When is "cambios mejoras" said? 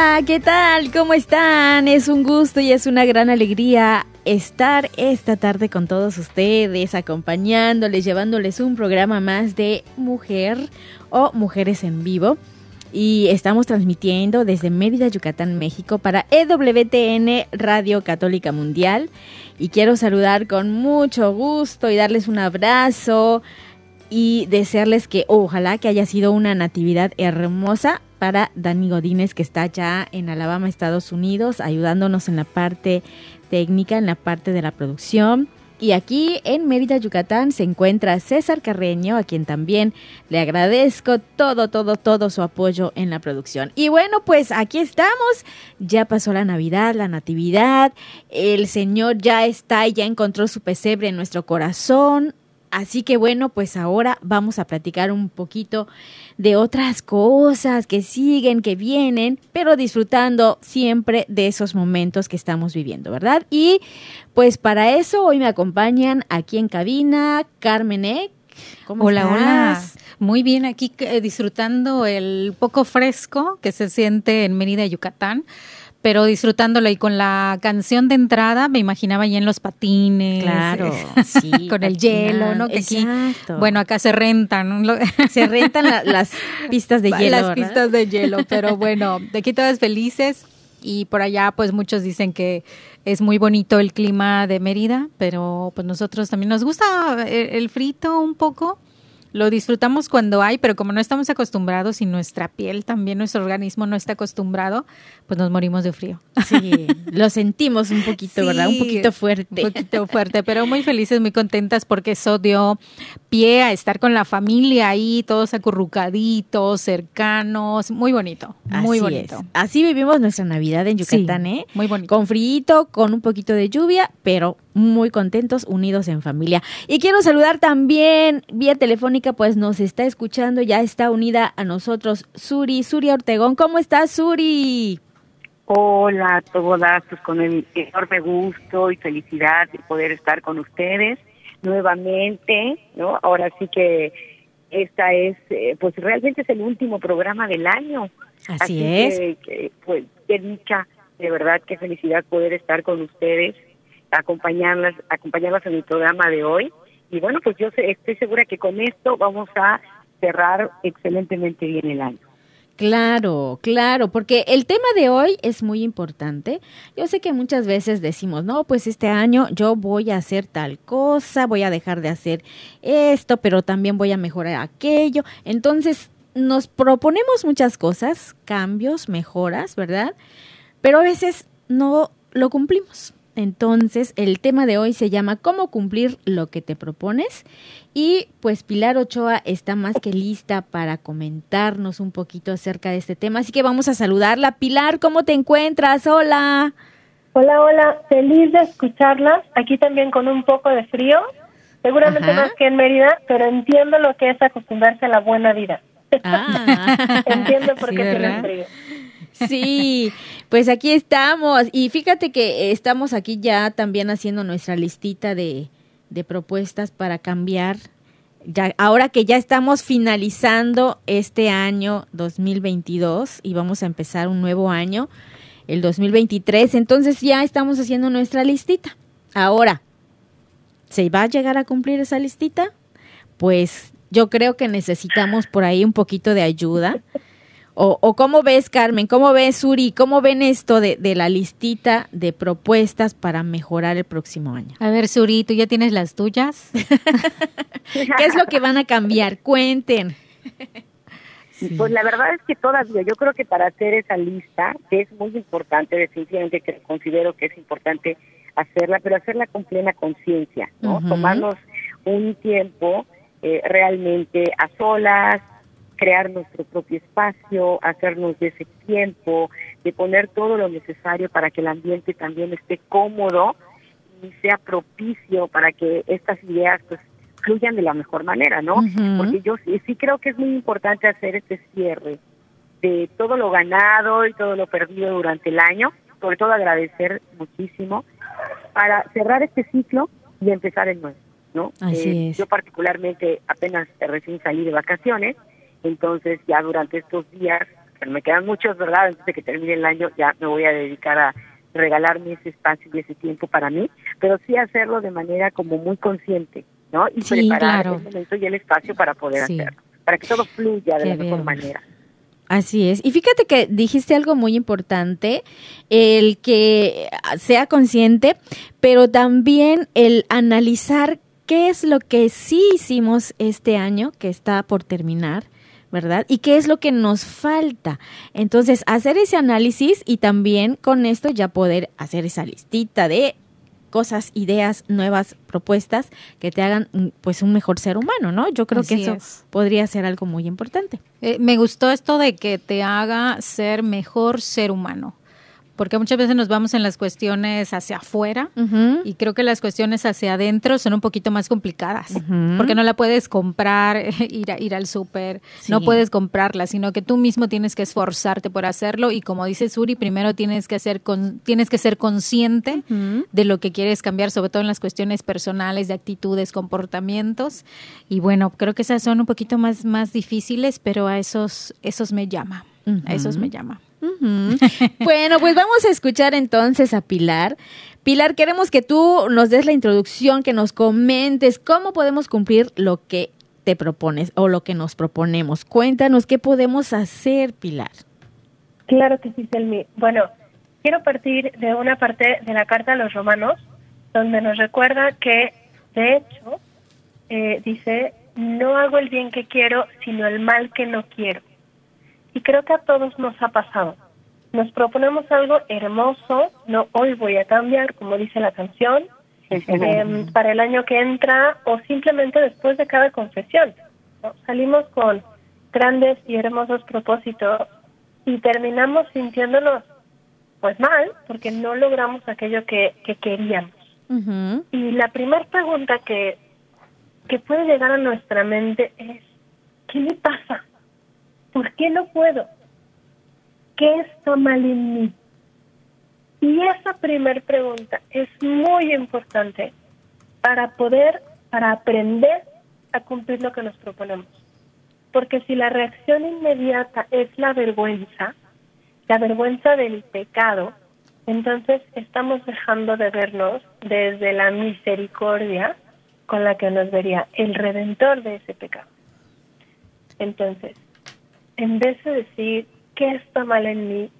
178.46-179.76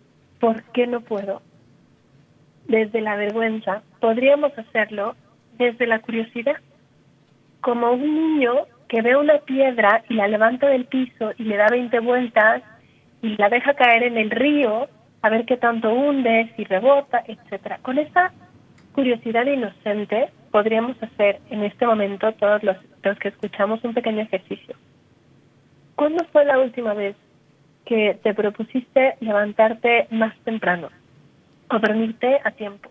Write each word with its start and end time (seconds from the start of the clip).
¿Por 0.41 0.63
qué 0.73 0.87
no 0.87 1.01
puedo? 1.01 1.41
Desde 2.69 3.01
la 3.01 3.17
vergüenza, 3.17 3.83
podríamos 3.99 4.57
hacerlo 4.59 5.17
desde 5.57 5.87
la 5.87 6.01
curiosidad. 6.01 6.57
Como 7.63 7.93
un 7.93 8.15
niño 8.15 8.53
que 8.89 9.01
ve 9.01 9.17
una 9.17 9.39
piedra 9.39 10.05
y 10.11 10.15
la 10.15 10.29
levanta 10.29 10.69
del 10.69 10.85
piso 10.85 11.33
y 11.39 11.45
le 11.45 11.57
da 11.57 11.69
20 11.71 11.99
vueltas 12.01 12.63
y 13.23 13.37
la 13.39 13.49
deja 13.49 13.73
caer 13.73 14.03
en 14.03 14.19
el 14.19 14.31
río 14.31 14.89
a 15.23 15.29
ver 15.31 15.47
qué 15.47 15.57
tanto 15.57 15.93
hunde, 15.93 16.53
si 16.57 16.65
rebota, 16.65 17.23
etcétera. 17.27 17.79
Con 17.81 17.99
esa 17.99 18.33
curiosidad 18.93 19.47
inocente 19.47 20.29
podríamos 20.51 21.03
hacer 21.03 21.41
en 21.49 21.65
este 21.65 21.87
momento 21.87 22.33
todos 22.33 22.63
los, 22.63 22.77
los 23.03 23.19
que 23.19 23.29
escuchamos 23.29 23.83
un 23.83 23.95
pequeño 23.95 24.21
ejercicio. 24.21 24.77
¿Cuándo 25.95 26.25
fue 26.33 26.45
la 26.45 26.59
última 26.59 26.93
vez 26.93 27.17
que 27.85 28.19
te 28.23 28.35
propusiste 28.35 29.17
levantarte 29.21 30.07
más 30.11 30.37
temprano 30.45 30.89
o 31.69 31.79
dormirte 31.79 32.41
a 32.45 32.51
tiempo? 32.53 32.91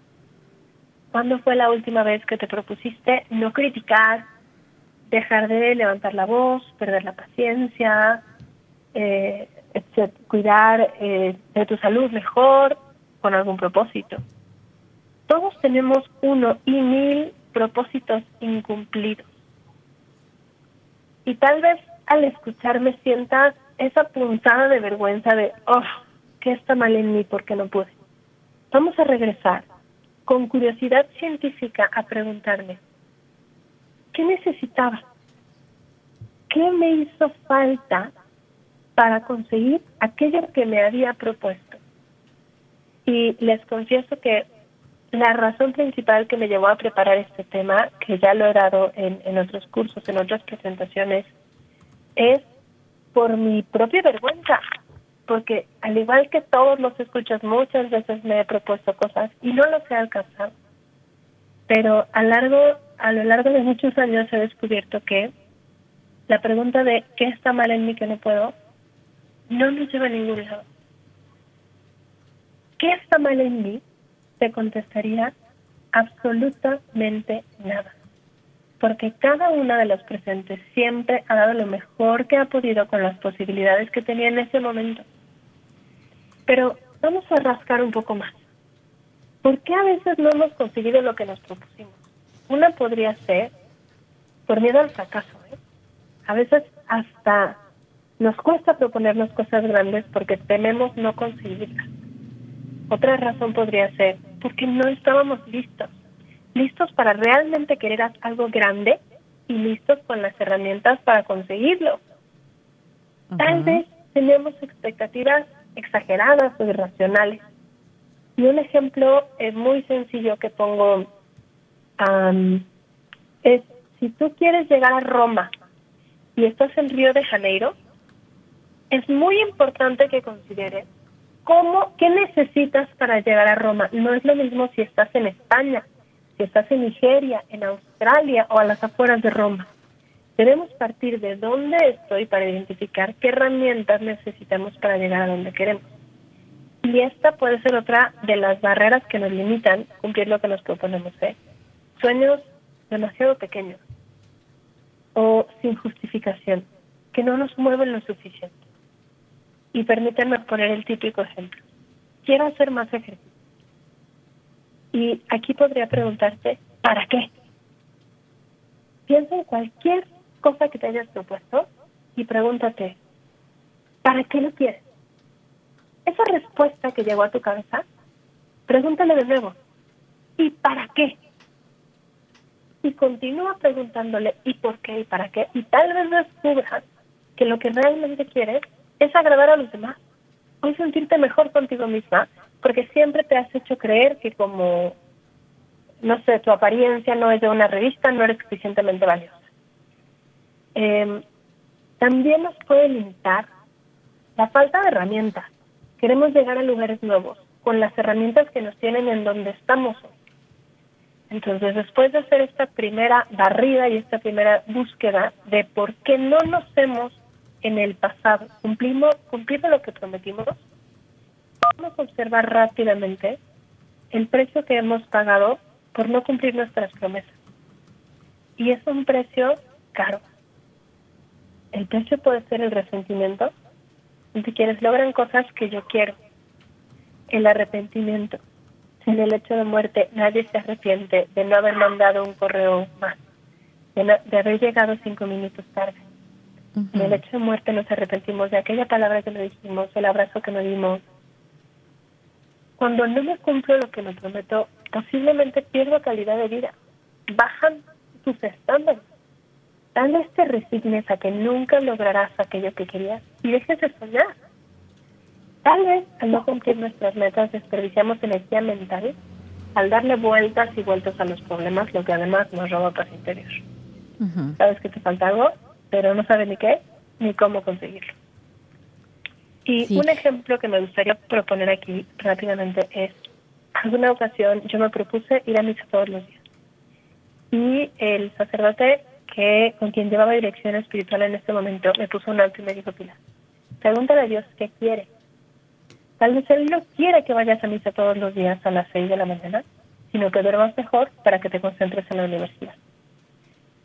¿Cuándo 1.12 1.40
fue 1.40 1.56
la 1.56 1.70
última 1.72 2.04
vez 2.04 2.24
que 2.26 2.38
te 2.38 2.48
propusiste 2.48 3.26
no 3.30 3.52
criticar, 3.52 4.26
dejar 5.10 5.48
de 5.48 5.74
levantar 5.76 6.14
la 6.14 6.26
voz, 6.26 6.64
perder 6.78 7.04
la 7.04 7.14
paciencia, 7.14 8.24
eh, 8.94 9.48
cuidar 10.28 10.94
eh, 11.00 11.36
de 11.54 11.66
tu 11.66 11.78
salud 11.78 12.12
mejor 12.12 12.78
con 13.22 13.34
algún 13.34 13.58
propósito? 13.58 14.18
Todos 15.28 15.60
tenemos 15.62 16.10
uno 16.22 16.58
y 16.66 16.72
mil 16.72 17.34
propósitos 17.54 18.24
incumplidos. 18.40 19.26
Y 21.26 21.36
tal 21.36 21.62
vez 21.62 21.80
al 22.06 22.24
escucharme 22.24 22.98
sientas 23.04 23.56
esa 23.80 24.04
punzada 24.10 24.68
de 24.68 24.80
vergüenza 24.80 25.36
de, 25.36 25.52
oh, 25.66 25.82
¿qué 26.42 26.52
está 26.52 26.76
mal 26.76 26.96
en 26.96 27.14
mí 27.14 27.24
porque 27.24 27.56
no 27.56 27.68
pude? 27.68 27.88
Vamos 28.72 28.98
a 29.00 29.04
regresar 29.04 29.64
con 30.26 30.48
curiosidad 30.48 31.08
científica 31.18 31.90
a 31.92 32.04
preguntarme, 32.04 32.78
¿qué 34.14 34.24
necesitaba? 34.24 35.02
¿Qué 36.50 36.70
me 36.72 36.92
hizo 36.92 37.30
falta 37.48 38.12
para 38.96 39.22
conseguir 39.22 39.82
aquello 40.00 40.52
que 40.54 40.66
me 40.66 40.84
había 40.84 41.14
propuesto? 41.14 41.78
Y 43.06 43.36
les 43.44 43.66
confieso 43.66 44.20
que 44.20 44.46
la 45.12 45.34
razón 45.34 45.74
principal 45.74 46.28
que 46.28 46.38
me 46.38 46.48
llevó 46.48 46.68
a 46.68 46.76
preparar 46.76 47.18
este 47.18 47.44
tema, 47.46 47.90
que 48.06 48.20
ya 48.20 48.34
lo 48.34 48.46
he 48.46 48.54
dado 48.54 48.92
en, 48.96 49.20
en 49.26 49.38
otros 49.40 49.66
cursos, 49.68 50.08
en 50.08 50.20
otras 50.20 50.44
presentaciones, 50.44 51.26
es 52.16 52.42
por 53.14 53.36
mi 53.38 53.64
propia 53.64 54.02
vergüenza, 54.02 54.60
porque 55.26 55.68
al 55.82 55.98
igual 55.98 56.30
que 56.30 56.42
todos 56.42 56.80
los 56.80 57.00
escuchas, 57.00 57.44
muchas 57.44 57.90
veces 57.90 58.24
me 58.24 58.40
he 58.40 58.46
propuesto 58.46 58.96
cosas 58.96 59.32
y 59.42 59.54
no 59.54 59.64
los 59.70 59.84
he 59.90 59.96
alcanzado. 59.96 60.52
Pero 61.68 62.08
a, 62.14 62.24
largo, 62.24 62.58
a 62.98 63.12
lo 63.12 63.24
largo 63.24 63.50
de 63.52 63.62
muchos 63.62 63.98
años 63.98 64.28
he 64.32 64.38
descubierto 64.38 65.02
que 65.02 65.32
la 66.28 66.42
pregunta 66.42 66.84
de 66.84 67.04
¿qué 67.16 67.26
está 67.26 67.54
mal 67.54 67.72
en 67.72 67.86
mí 67.86 67.96
que 67.96 68.08
no 68.08 68.18
puedo? 68.18 68.54
no 69.50 69.72
nos 69.72 69.92
lleva 69.92 70.06
a 70.06 70.10
ningún 70.10 70.46
lado. 70.46 70.64
¿Qué 72.78 72.92
está 72.94 73.18
mal 73.18 73.42
en 73.42 73.64
mí? 73.64 73.82
Te 74.38 74.52
contestaría 74.52 75.34
absolutamente 75.92 77.44
nada 77.58 77.94
porque 78.80 79.14
cada 79.20 79.50
una 79.50 79.78
de 79.78 79.86
los 79.86 80.02
presentes 80.04 80.60
siempre 80.74 81.24
ha 81.28 81.36
dado 81.36 81.54
lo 81.54 81.66
mejor 81.66 82.28
que 82.28 82.38
ha 82.38 82.46
podido 82.46 82.88
con 82.88 83.04
las 83.04 83.18
posibilidades 83.20 83.92
que 83.92 84.02
tenía 84.02 84.30
en 84.30 84.40
ese 84.40 84.60
momento. 84.60 85.04
Pero 86.46 86.78
vamos 87.02 87.26
a 87.32 87.36
rascar 87.36 87.84
un 87.84 87.92
poco 87.92 88.16
más. 88.16 88.34
¿Por 89.42 89.60
qué 89.60 89.74
a 89.74 89.84
veces 89.84 90.18
no 90.18 90.30
hemos 90.30 90.54
conseguido 90.54 91.02
lo 91.02 91.16
que 91.16 91.26
nos 91.26 91.40
propusimos? 91.42 91.94
Una 92.48 92.72
podría 92.72 93.16
ser 93.26 93.52
por 94.48 94.62
miedo 94.62 94.80
al 94.80 94.90
fracaso. 94.90 95.38
¿eh? 95.52 95.58
A 96.28 96.34
veces 96.34 96.64
hasta 96.88 97.58
nos 98.18 98.36
cuesta 98.38 98.78
proponernos 98.78 99.32
cosas 99.32 99.64
grandes 99.64 100.06
porque 100.12 100.38
tememos 100.38 100.96
no 100.98 101.16
conseguirlas. 101.16 101.88
Otra 102.90 103.18
razón 103.18 103.54
podría 103.54 103.96
ser 103.96 104.18
porque 104.42 104.66
no 104.66 104.88
estábamos 104.88 105.46
listos 105.48 105.90
listos 106.60 106.92
para 106.94 107.14
realmente 107.14 107.78
querer 107.78 108.02
algo 108.22 108.50
grande 108.50 109.00
y 109.48 109.54
listos 109.54 110.00
con 110.06 110.22
las 110.22 110.40
herramientas 110.40 111.00
para 111.04 111.24
conseguirlo. 111.24 112.00
Tal 113.38 113.64
vez 113.64 113.86
tenemos 114.14 114.54
expectativas 114.62 115.46
exageradas 115.76 116.54
o 116.60 116.66
irracionales. 116.66 117.42
Y 118.36 118.44
un 118.44 118.60
ejemplo 118.60 119.28
es 119.38 119.54
muy 119.54 119.84
sencillo 119.84 120.38
que 120.38 120.50
pongo 120.50 121.06
es 123.44 123.62
si 124.00 124.10
tú 124.10 124.34
quieres 124.36 124.70
llegar 124.70 124.94
a 124.94 125.00
Roma 125.02 125.52
y 126.36 126.46
estás 126.46 126.72
en 126.78 126.90
Río 126.90 127.12
de 127.14 127.24
Janeiro, 127.26 127.74
es 128.90 129.08
muy 129.10 129.40
importante 129.42 130.08
que 130.08 130.22
consideres 130.22 130.86
cómo, 131.44 131.94
qué 131.98 132.10
necesitas 132.10 132.88
para 132.98 133.20
llegar 133.20 133.48
a 133.50 133.56
Roma. 133.56 133.90
No 133.92 134.14
es 134.14 134.24
lo 134.24 134.36
mismo 134.36 134.70
si 134.74 134.82
estás 134.82 135.10
en 135.14 135.28
España 135.28 135.84
si 136.40 136.46
estás 136.46 136.72
en 136.72 136.86
Nigeria, 136.86 137.44
en 137.50 137.66
Australia 137.66 138.48
o 138.50 138.60
a 138.60 138.64
las 138.64 138.82
afueras 138.82 139.22
de 139.22 139.30
Roma. 139.30 139.68
Debemos 140.38 140.70
partir 140.76 141.20
de 141.20 141.36
dónde 141.36 141.76
estoy 141.90 142.28
para 142.28 142.50
identificar 142.50 143.14
qué 143.16 143.28
herramientas 143.28 144.02
necesitamos 144.02 144.74
para 144.78 144.98
llegar 144.98 145.24
a 145.24 145.28
donde 145.28 145.52
queremos. 145.52 145.84
Y 146.84 147.02
esta 147.02 147.34
puede 147.34 147.62
ser 147.62 147.76
otra 147.76 148.14
de 148.24 148.38
las 148.38 148.62
barreras 148.62 149.06
que 149.08 149.20
nos 149.20 149.34
limitan 149.34 149.86
cumplir 150.00 150.30
lo 150.30 150.40
que 150.40 150.48
nos 150.48 150.62
proponemos 150.62 151.12
¿eh? 151.20 151.36
Sueños 152.00 152.40
demasiado 152.90 153.38
pequeños 153.38 153.82
o 155.16 155.46
sin 155.62 155.76
justificación, 155.76 156.64
que 157.12 157.22
no 157.22 157.36
nos 157.36 157.58
mueven 157.58 157.92
lo 157.92 158.00
suficiente. 158.00 158.56
Y 159.74 159.84
permítanme 159.84 160.40
poner 160.40 160.72
el 160.72 160.86
típico 160.86 161.22
ejemplo. 161.22 161.62
Quiero 162.24 162.46
hacer 162.46 162.72
más 162.72 162.88
ejercicio 162.94 163.29
y 164.92 165.22
aquí 165.30 165.54
podría 165.54 165.88
preguntarte, 165.88 166.60
¿para 166.82 167.06
qué? 167.08 167.30
Piensa 169.06 169.36
en 169.36 169.44
cualquier 169.44 170.08
cosa 170.42 170.70
que 170.70 170.80
te 170.80 170.88
hayas 170.88 171.08
propuesto 171.10 171.68
y 172.16 172.24
pregúntate, 172.24 172.98
¿para 174.02 174.24
qué 174.24 174.42
lo 174.42 174.52
quieres? 174.52 174.82
Esa 176.06 176.24
respuesta 176.32 176.92
que 176.92 177.04
llegó 177.04 177.24
a 177.24 177.32
tu 177.32 177.40
cabeza, 177.40 177.84
pregúntale 178.66 179.16
de 179.16 179.26
nuevo, 179.26 179.54
¿y 180.38 180.50
para 180.50 180.88
qué? 180.96 181.18
Y 182.82 182.94
continúa 182.94 183.58
preguntándole, 183.58 184.36
¿y 184.44 184.54
por 184.56 184.80
qué? 184.80 185.02
¿y 185.02 185.04
para 185.04 185.30
qué? 185.30 185.48
Y 185.54 185.64
tal 185.64 185.94
vez 185.94 186.10
descubras 186.10 186.84
que 187.36 187.46
lo 187.46 187.60
que 187.60 187.70
realmente 187.70 188.26
quieres 188.26 188.62
es 189.00 189.16
agradar 189.16 189.50
a 189.50 189.58
los 189.58 189.72
demás 189.72 189.98
o 190.62 190.74
sentirte 190.74 191.18
mejor 191.18 191.52
contigo 191.52 191.88
misma 191.88 192.28
porque 192.62 192.88
siempre 192.88 193.24
te 193.24 193.38
has 193.38 193.54
hecho 193.56 193.78
creer 193.78 194.18
que 194.18 194.32
como, 194.32 194.94
no 196.02 196.24
sé, 196.24 196.40
tu 196.40 196.52
apariencia 196.52 197.16
no 197.16 197.32
es 197.32 197.42
de 197.42 197.50
una 197.50 197.68
revista, 197.68 198.12
no 198.12 198.24
eres 198.24 198.38
suficientemente 198.40 199.06
valiosa. 199.06 199.40
Em, 200.76 201.22
también 201.98 202.44
nos 202.44 202.56
puede 202.68 202.90
limitar 202.90 203.46
la 204.38 204.48
falta 204.48 204.82
de 204.82 204.90
herramientas. 204.90 205.46
Queremos 205.98 206.34
llegar 206.34 206.58
a 206.58 206.64
lugares 206.64 207.02
nuevos 207.04 207.38
con 207.64 207.80
las 207.80 207.98
herramientas 207.98 208.50
que 208.52 208.62
nos 208.62 208.76
tienen 208.78 209.08
en 209.10 209.24
donde 209.24 209.52
estamos 209.52 209.98
Entonces, 211.30 211.76
después 211.76 212.12
de 212.12 212.20
hacer 212.20 212.42
esta 212.42 212.66
primera 212.66 213.28
barrida 213.30 213.88
y 213.88 213.98
esta 213.98 214.18
primera 214.18 214.64
búsqueda 214.66 215.32
de 215.46 215.64
por 215.64 215.94
qué 215.96 216.18
no 216.18 216.40
nos 216.40 216.66
hemos 216.76 217.14
en 217.62 217.78
el 217.78 217.94
pasado 217.96 218.48
cumplimos, 218.62 219.16
cumplir 219.30 219.62
lo 219.62 219.82
que 219.82 219.92
prometimos, 219.92 220.48
Vamos 221.62 221.98
a 221.98 222.02
observar 222.02 222.52
rápidamente 222.52 223.40
el 224.12 224.28
precio 224.28 224.66
que 224.66 224.78
hemos 224.78 225.04
pagado 225.08 225.60
por 225.94 226.10
no 226.10 226.24
cumplir 226.24 226.56
nuestras 226.56 226.92
promesas. 226.94 227.34
Y 228.58 228.72
es 228.72 228.86
un 228.88 229.06
precio 229.06 229.54
caro. 229.94 230.20
El 231.72 231.88
precio 231.88 232.18
puede 232.18 232.42
ser 232.44 232.62
el 232.62 232.72
resentimiento, 232.72 233.52
si 234.34 234.54
quieres 234.54 234.82
logran 234.82 235.12
cosas 235.12 235.46
que 235.54 235.70
yo 235.70 235.86
quiero. 235.86 236.14
El 237.30 237.46
arrepentimiento. 237.46 238.40
En 239.06 239.20
el 239.20 239.34
hecho 239.34 239.56
de 239.56 239.64
muerte 239.64 240.10
nadie 240.14 240.48
se 240.48 240.58
arrepiente 240.58 241.28
de 241.34 241.44
no 241.44 241.56
haber 241.56 241.76
mandado 241.76 242.24
un 242.24 242.34
correo 242.34 242.88
más, 243.00 243.18
de, 243.96 244.38
haber 244.38 244.60
llegado 244.60 244.96
cinco 245.04 245.26
minutos 245.26 245.66
tarde. 245.74 245.98
En 246.94 247.02
el 247.02 247.14
hecho 247.14 247.30
de 247.32 247.40
muerte 247.40 247.74
nos 247.74 247.90
arrepentimos 247.92 248.52
de 248.52 248.58
aquella 248.58 248.86
palabra 248.86 249.22
que 249.22 249.32
nos 249.32 249.44
dijimos, 249.44 249.90
el 249.96 250.06
abrazo 250.06 250.42
que 250.42 250.52
nos 250.52 250.64
dimos, 250.64 251.02
cuando 252.80 253.06
no 253.06 253.22
me 253.22 253.38
cumplo 253.40 253.78
lo 253.78 253.92
que 253.92 254.02
me 254.02 254.14
prometo, 254.14 254.70
posiblemente 254.90 255.62
pierdo 255.62 256.02
calidad 256.02 256.38
de 256.38 256.48
vida. 256.48 256.74
Bajan 257.36 257.80
tus 258.24 258.42
estándares. 258.42 259.04
Tal 259.92 260.14
vez 260.14 260.32
te 260.32 260.46
resignes 260.46 261.04
a 261.12 261.18
que 261.18 261.30
nunca 261.30 261.82
lograrás 261.82 262.32
aquello 262.38 262.74
que 262.74 262.88
querías 262.88 263.22
y 263.44 263.52
dejes 263.52 263.82
de 263.82 263.94
soñar. 264.00 264.34
Tal 265.62 265.86
vez 265.86 266.06
al 266.22 266.32
no 266.32 266.46
cumplir 266.46 266.78
nuestras 266.78 267.16
metas 267.16 267.52
desperdiciamos 267.52 268.24
energía 268.24 268.62
mental 268.62 269.14
al 269.76 269.90
darle 269.90 270.16
vueltas 270.16 270.70
y 270.78 270.82
vueltas 270.82 271.20
a 271.20 271.26
los 271.26 271.42
problemas, 271.42 271.94
lo 271.94 272.06
que 272.06 272.14
además 272.14 272.48
nos 272.54 272.70
roba 272.70 272.92
paz 272.92 273.10
interior. 273.12 273.52
Sabes 274.58 274.80
que 274.80 274.88
te 274.88 275.02
falta 275.02 275.28
algo, 275.28 275.50
pero 275.90 276.16
no 276.16 276.24
sabes 276.24 276.48
ni 276.48 276.56
qué 276.56 276.80
ni 277.20 277.34
cómo 277.34 277.62
conseguirlo. 277.62 278.14
Y 279.66 279.98
un 279.98 280.10
ejemplo 280.10 280.58
que 280.58 280.68
me 280.68 280.80
gustaría 280.80 281.16
proponer 281.16 281.70
aquí 281.70 282.06
rápidamente 282.18 282.88
es, 282.92 283.12
alguna 283.74 284.12
ocasión 284.12 284.62
yo 284.68 284.80
me 284.80 284.90
propuse 284.90 285.44
ir 285.46 285.60
a 285.60 285.64
misa 285.64 285.86
todos 285.92 286.10
los 286.10 286.26
días. 286.28 286.42
Y 287.52 287.92
el 287.98 288.32
sacerdote 288.36 289.04
que 289.34 289.76
con 289.80 289.92
quien 289.92 290.10
llevaba 290.10 290.34
dirección 290.34 290.76
espiritual 290.76 291.22
en 291.24 291.36
este 291.36 291.54
momento 291.54 291.92
me 291.98 292.08
puso 292.08 292.32
un 292.32 292.42
alto 292.42 292.62
y 292.62 292.66
me 292.66 292.74
dijo, 292.74 292.92
Pilar, 292.92 293.16
pregúntale 293.80 294.22
a 294.22 294.28
Dios 294.28 294.46
qué 294.58 294.70
quiere. 294.80 295.08
Tal 296.18 296.36
vez 296.36 296.50
Él 296.50 296.66
no 296.66 296.82
quiere 296.96 297.24
que 297.24 297.34
vayas 297.34 297.64
a 297.64 297.68
misa 297.68 297.92
todos 297.92 298.18
los 298.18 298.36
días 298.36 298.60
a 298.66 298.72
las 298.72 298.88
seis 298.92 299.10
de 299.10 299.18
la 299.18 299.26
mañana, 299.26 299.64
sino 300.12 300.32
que 300.32 300.42
duermas 300.42 300.76
mejor 300.76 301.10
para 301.24 301.40
que 301.40 301.50
te 301.50 301.62
concentres 301.62 302.06
en 302.10 302.18
la 302.18 302.26
universidad. 302.26 302.76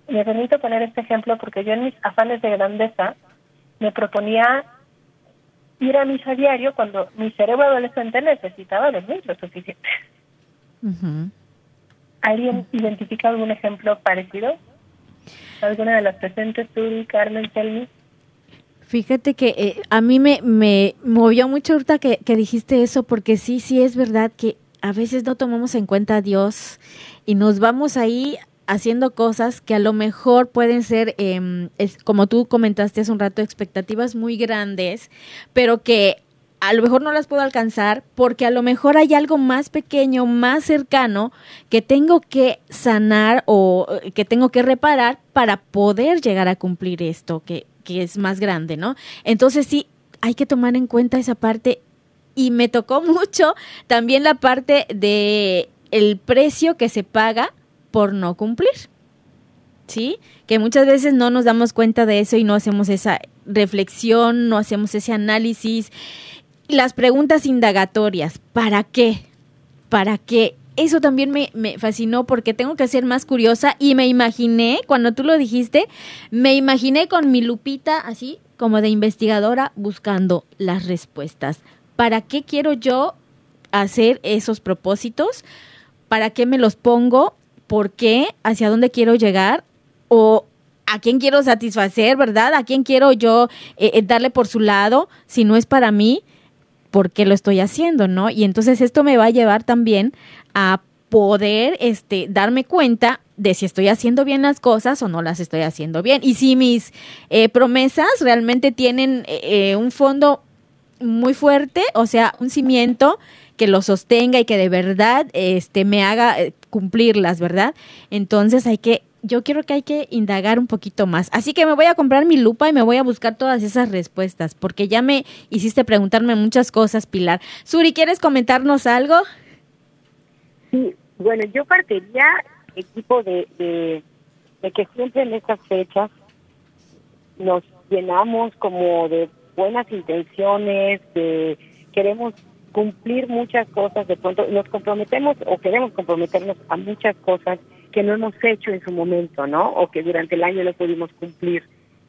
Me 0.09 0.25
permito 0.25 0.59
poner 0.59 0.83
este 0.83 1.03
ejemplo 1.03 1.39
porque 1.39 1.65
yo 1.65 1.73
en 1.73 1.85
mis 1.85 1.95
afanes 2.03 2.43
de 2.43 2.51
grandeza 2.51 3.15
me 3.79 3.93
proponía 3.93 4.65
ir 5.85 5.97
a 5.97 6.05
misa 6.05 6.35
diario 6.35 6.75
cuando 6.75 7.09
mi 7.17 7.31
cerebro 7.33 7.65
adolescente 7.65 8.21
necesitaba 8.21 8.91
dormir 8.91 9.23
lo 9.25 9.35
suficiente. 9.35 9.89
¿Alguien 12.23 12.67
identifica 12.73 13.29
algún 13.29 13.51
ejemplo 13.51 13.99
parecido? 14.01 14.57
¿Alguna 15.61 15.97
de 15.97 16.03
las 16.03 16.17
presentes, 16.17 16.69
tú, 16.75 16.81
Carmen, 17.07 17.51
Selmi? 17.53 17.89
Fíjate 18.83 19.35
que 19.35 19.55
eh, 19.57 19.83
a 19.89 20.01
mí 20.01 20.19
me, 20.19 20.41
me 20.43 20.95
movió 21.03 21.49
mucho 21.49 21.73
ahorita 21.73 21.99
que, 21.99 22.19
que 22.19 22.37
dijiste 22.37 22.83
eso, 22.83 23.03
porque 23.03 23.37
sí, 23.37 23.61
sí 23.61 23.83
es 23.83 23.97
verdad 23.97 24.31
que 24.37 24.57
a 24.83 24.93
veces 24.93 25.25
no 25.25 25.35
tomamos 25.35 25.75
en 25.75 25.87
cuenta 25.87 26.17
a 26.17 26.23
Dios 26.23 26.79
y 27.25 27.35
nos 27.35 27.59
vamos 27.59 27.97
ahí 27.97 28.37
haciendo 28.67 29.15
cosas 29.15 29.61
que 29.61 29.75
a 29.75 29.79
lo 29.79 29.93
mejor 29.93 30.49
pueden 30.49 30.83
ser, 30.83 31.15
em, 31.19 31.69
como 32.05 32.27
tú 32.27 32.47
comentaste 32.47 33.01
hace 33.01 33.13
un 33.13 33.19
rato, 33.19 33.43
expectativas 33.43 34.15
muy 34.15 34.37
grandes, 34.37 35.11
pero 35.53 35.83
que 35.83 36.23
a 36.61 36.73
lo 36.73 36.83
mejor 36.83 37.03
no 37.03 37.13
las 37.13 37.27
puedo 37.27 37.43
alcanzar 37.43 38.05
porque 38.15 38.47
a 38.47 38.51
lo 38.51 38.63
mejor 38.63 38.97
hay 38.97 39.13
algo 39.13 39.37
más 39.37 39.69
pequeño, 39.69 40.25
más 40.25 40.65
cercano 40.65 41.31
que 41.69 41.83
tengo 41.83 42.21
que 42.21 42.61
sanar 42.71 43.43
o 43.47 43.87
eh, 44.03 44.13
que 44.13 44.25
tengo 44.25 44.49
que 44.49 44.63
reparar 44.63 45.19
para 45.35 45.59
poder 45.59 46.23
llegar 46.23 46.49
a 46.49 46.57
cumplir 46.57 47.03
esto 47.03 47.43
que, 47.45 47.67
que 47.85 48.03
es 48.03 48.17
más 48.17 48.41
grande, 48.41 48.79
¿no? 48.79 48.97
Entonces 49.25 49.67
sí, 49.67 49.87
hay 50.23 50.35
que 50.35 50.47
tomar 50.47 50.75
en 50.75 50.87
cuenta 50.87 51.19
esa 51.19 51.35
parte 51.35 51.83
y 52.35 52.51
me 52.51 52.69
tocó 52.69 53.03
mucho 53.03 53.55
también 53.87 54.23
la 54.23 54.35
parte 54.35 54.87
de 54.95 55.69
el 55.91 56.17
precio 56.17 56.79
que 56.79 56.89
se 56.89 57.05
paga 57.05 57.53
por 57.95 58.13
no 58.13 58.35
cumplir. 58.35 58.73
¿Sí? 59.87 60.19
Que 60.49 60.59
muchas 60.59 60.85
veces 60.85 61.15
no 61.15 61.31
nos 61.31 61.45
damos 61.45 61.73
cuenta 61.73 62.07
de 62.07 62.19
eso 62.19 62.37
y 62.37 62.43
no 62.43 62.57
hacemos 62.57 62.89
esa 62.89 63.21
reflexión, 63.47 64.49
no 64.49 64.59
hacemos 64.59 64.97
ese 64.97 65.13
análisis 65.13 65.93
las 66.67 66.93
preguntas 66.93 67.47
indagatorias, 67.47 68.41
¿para 68.53 68.83
qué? 68.83 69.21
¿Para 69.91 70.19
qué? 70.19 70.57
Eso 70.75 71.01
también 71.01 71.31
me, 71.31 71.51
me, 71.55 71.79
fascinó 71.79 72.25
porque 72.25 72.53
tengo 72.53 72.75
que 72.75 72.89
ser 72.89 73.05
más 73.05 73.27
curiosa 73.27 73.77
y 73.79 73.95
me 73.95 74.09
imaginé, 74.09 74.81
cuando 74.89 75.13
tú 75.13 75.23
lo 75.23 75.39
dijiste, 75.39 75.87
me 76.33 76.57
imaginé 76.57 77.07
con 77.07 77.31
mi 77.31 77.43
lupita 77.43 77.99
así 78.01 78.41
como 78.57 78.81
de 78.81 78.89
investigadora 78.89 79.71
buscando 79.77 80.47
las 80.59 80.87
respuestas. 80.87 81.61
¿Para 81.95 82.23
qué 82.23 82.43
quiero 82.43 82.73
yo 82.73 83.15
hacer 83.71 84.19
esos 84.25 84.59
propósitos? 84.59 85.45
¿Para 86.09 86.31
qué 86.31 86.45
me 86.45 86.59
los 86.59 86.75
pongo? 86.75 87.37
¿Por 87.67 87.91
qué? 87.91 88.29
¿Hacia 88.43 88.71
dónde 88.71 88.91
quiero 88.91 89.15
llegar? 89.15 89.65
¿O 90.09 90.47
a 90.87 91.01
quién 91.01 91.19
quiero 91.19 91.43
satisfacer, 91.43 92.17
verdad? 92.17 92.55
¿A 92.55 92.65
quién 92.65 92.83
quiero 92.83 93.13
yo 93.13 93.49
eh, 93.77 93.93
eh, 93.95 94.03
darle 94.03 94.31
por 94.31 94.47
su 94.47 94.61
lado 94.61 95.09
si 95.27 95.45
no 95.45 95.57
es 95.57 95.67
para 95.67 95.91
mí? 95.91 96.23
por 96.95 97.11
qué 97.11 97.27
lo 97.27 97.35
estoy 97.35 97.59
haciendo, 97.59 98.07
¿no? 98.07 98.31
Y 98.31 98.45
entonces 98.45 98.81
esto 98.81 99.03
me 99.03 99.17
va 99.17 99.25
a 99.25 99.31
llevar 99.31 99.65
también 99.65 100.13
a 100.55 100.81
poder 101.09 101.77
este, 101.81 102.29
darme 102.31 102.63
cuenta 102.63 103.19
de 103.37 103.55
si 103.55 103.67
estoy 103.67 103.89
haciendo 103.89 104.25
bien 104.25 104.43
las 104.43 104.61
cosas 104.61 105.03
o 105.03 105.09
no 105.09 105.21
las 105.21 105.41
estoy 105.41 105.63
haciendo 105.63 106.05
bien. 106.05 106.21
Y 106.23 106.35
si 106.35 106.55
mis 106.55 106.93
eh, 107.31 107.49
promesas 107.49 108.07
realmente 108.21 108.71
tienen 108.71 109.25
eh, 109.27 109.41
eh, 109.73 109.77
un 109.77 109.91
fondo 109.91 110.45
muy 111.01 111.35
fuerte, 111.35 111.83
o 111.95 112.07
sea, 112.07 112.33
un 112.39 112.49
cimiento 112.49 113.19
que 113.57 113.67
lo 113.67 113.83
sostenga 113.83 114.39
y 114.39 114.45
que 114.45 114.57
de 114.57 114.69
verdad 114.69 115.27
este, 115.33 115.85
me 115.85 116.05
haga 116.05 116.37
cumplirlas, 116.75 117.39
¿verdad? 117.39 117.73
Entonces 118.11 118.67
hay 118.67 118.79
que 118.79 119.03
yo 119.23 119.45
quiero 119.45 119.63
que 119.63 119.75
hay 119.75 119.83
que 119.83 120.09
indagar 120.11 120.59
un 120.59 120.67
poquito 120.67 121.07
más. 121.07 121.31
Así 121.33 121.55
que 121.55 121.67
me 121.67 121.75
voy 121.75 121.85
a 121.85 121.95
comprar 121.95 122.27
mi 122.27 122.37
lupa 122.37 122.69
y 122.69 122.73
me 122.73 122.83
voy 122.83 122.97
a 122.97 123.05
buscar 123.05 123.39
todas 123.39 123.63
esas 123.63 123.93
respuestas, 123.93 124.57
porque 124.57 124.89
ya 124.89 125.01
me 125.01 125.25
hiciste 125.51 125.85
preguntarme 125.85 126.35
muchas 126.35 126.73
cosas, 126.73 127.07
Pilar. 127.07 127.41
Suri, 127.63 127.93
¿quieres 127.93 128.19
comentarnos 128.19 128.89
algo? 128.89 129.15
Sí, 130.73 130.97
bueno, 131.19 131.45
yo 131.55 131.65
partiría, 131.65 132.27
equipo, 132.75 133.23
de, 133.23 133.47
de, 133.57 134.03
de 134.61 134.71
que 134.73 134.85
siempre 134.97 135.23
en 135.23 135.35
estas 135.35 135.61
fechas 135.69 136.11
nos 137.39 137.63
llenamos 137.89 138.53
como 138.57 139.09
de 139.09 139.31
buenas 139.55 139.87
intenciones, 139.93 141.01
de 141.15 141.57
queremos 141.93 142.35
cumplir 142.75 143.29
muchas 143.29 143.69
cosas, 143.69 144.07
de 144.09 144.17
pronto 144.17 144.45
nos 144.49 144.69
comprometemos 144.69 145.37
o 145.47 145.59
queremos 145.59 145.93
comprometernos 145.93 146.57
a 146.69 146.77
muchas 146.77 147.15
cosas 147.19 147.61
que 147.93 148.03
no 148.03 148.15
hemos 148.15 148.35
hecho 148.43 148.73
en 148.73 148.83
su 148.85 148.91
momento, 148.91 149.47
¿no? 149.47 149.71
O 149.71 149.93
que 149.93 150.03
durante 150.03 150.35
el 150.35 150.43
año 150.43 150.65
no 150.65 150.73
pudimos 150.73 151.13
cumplir, 151.13 151.63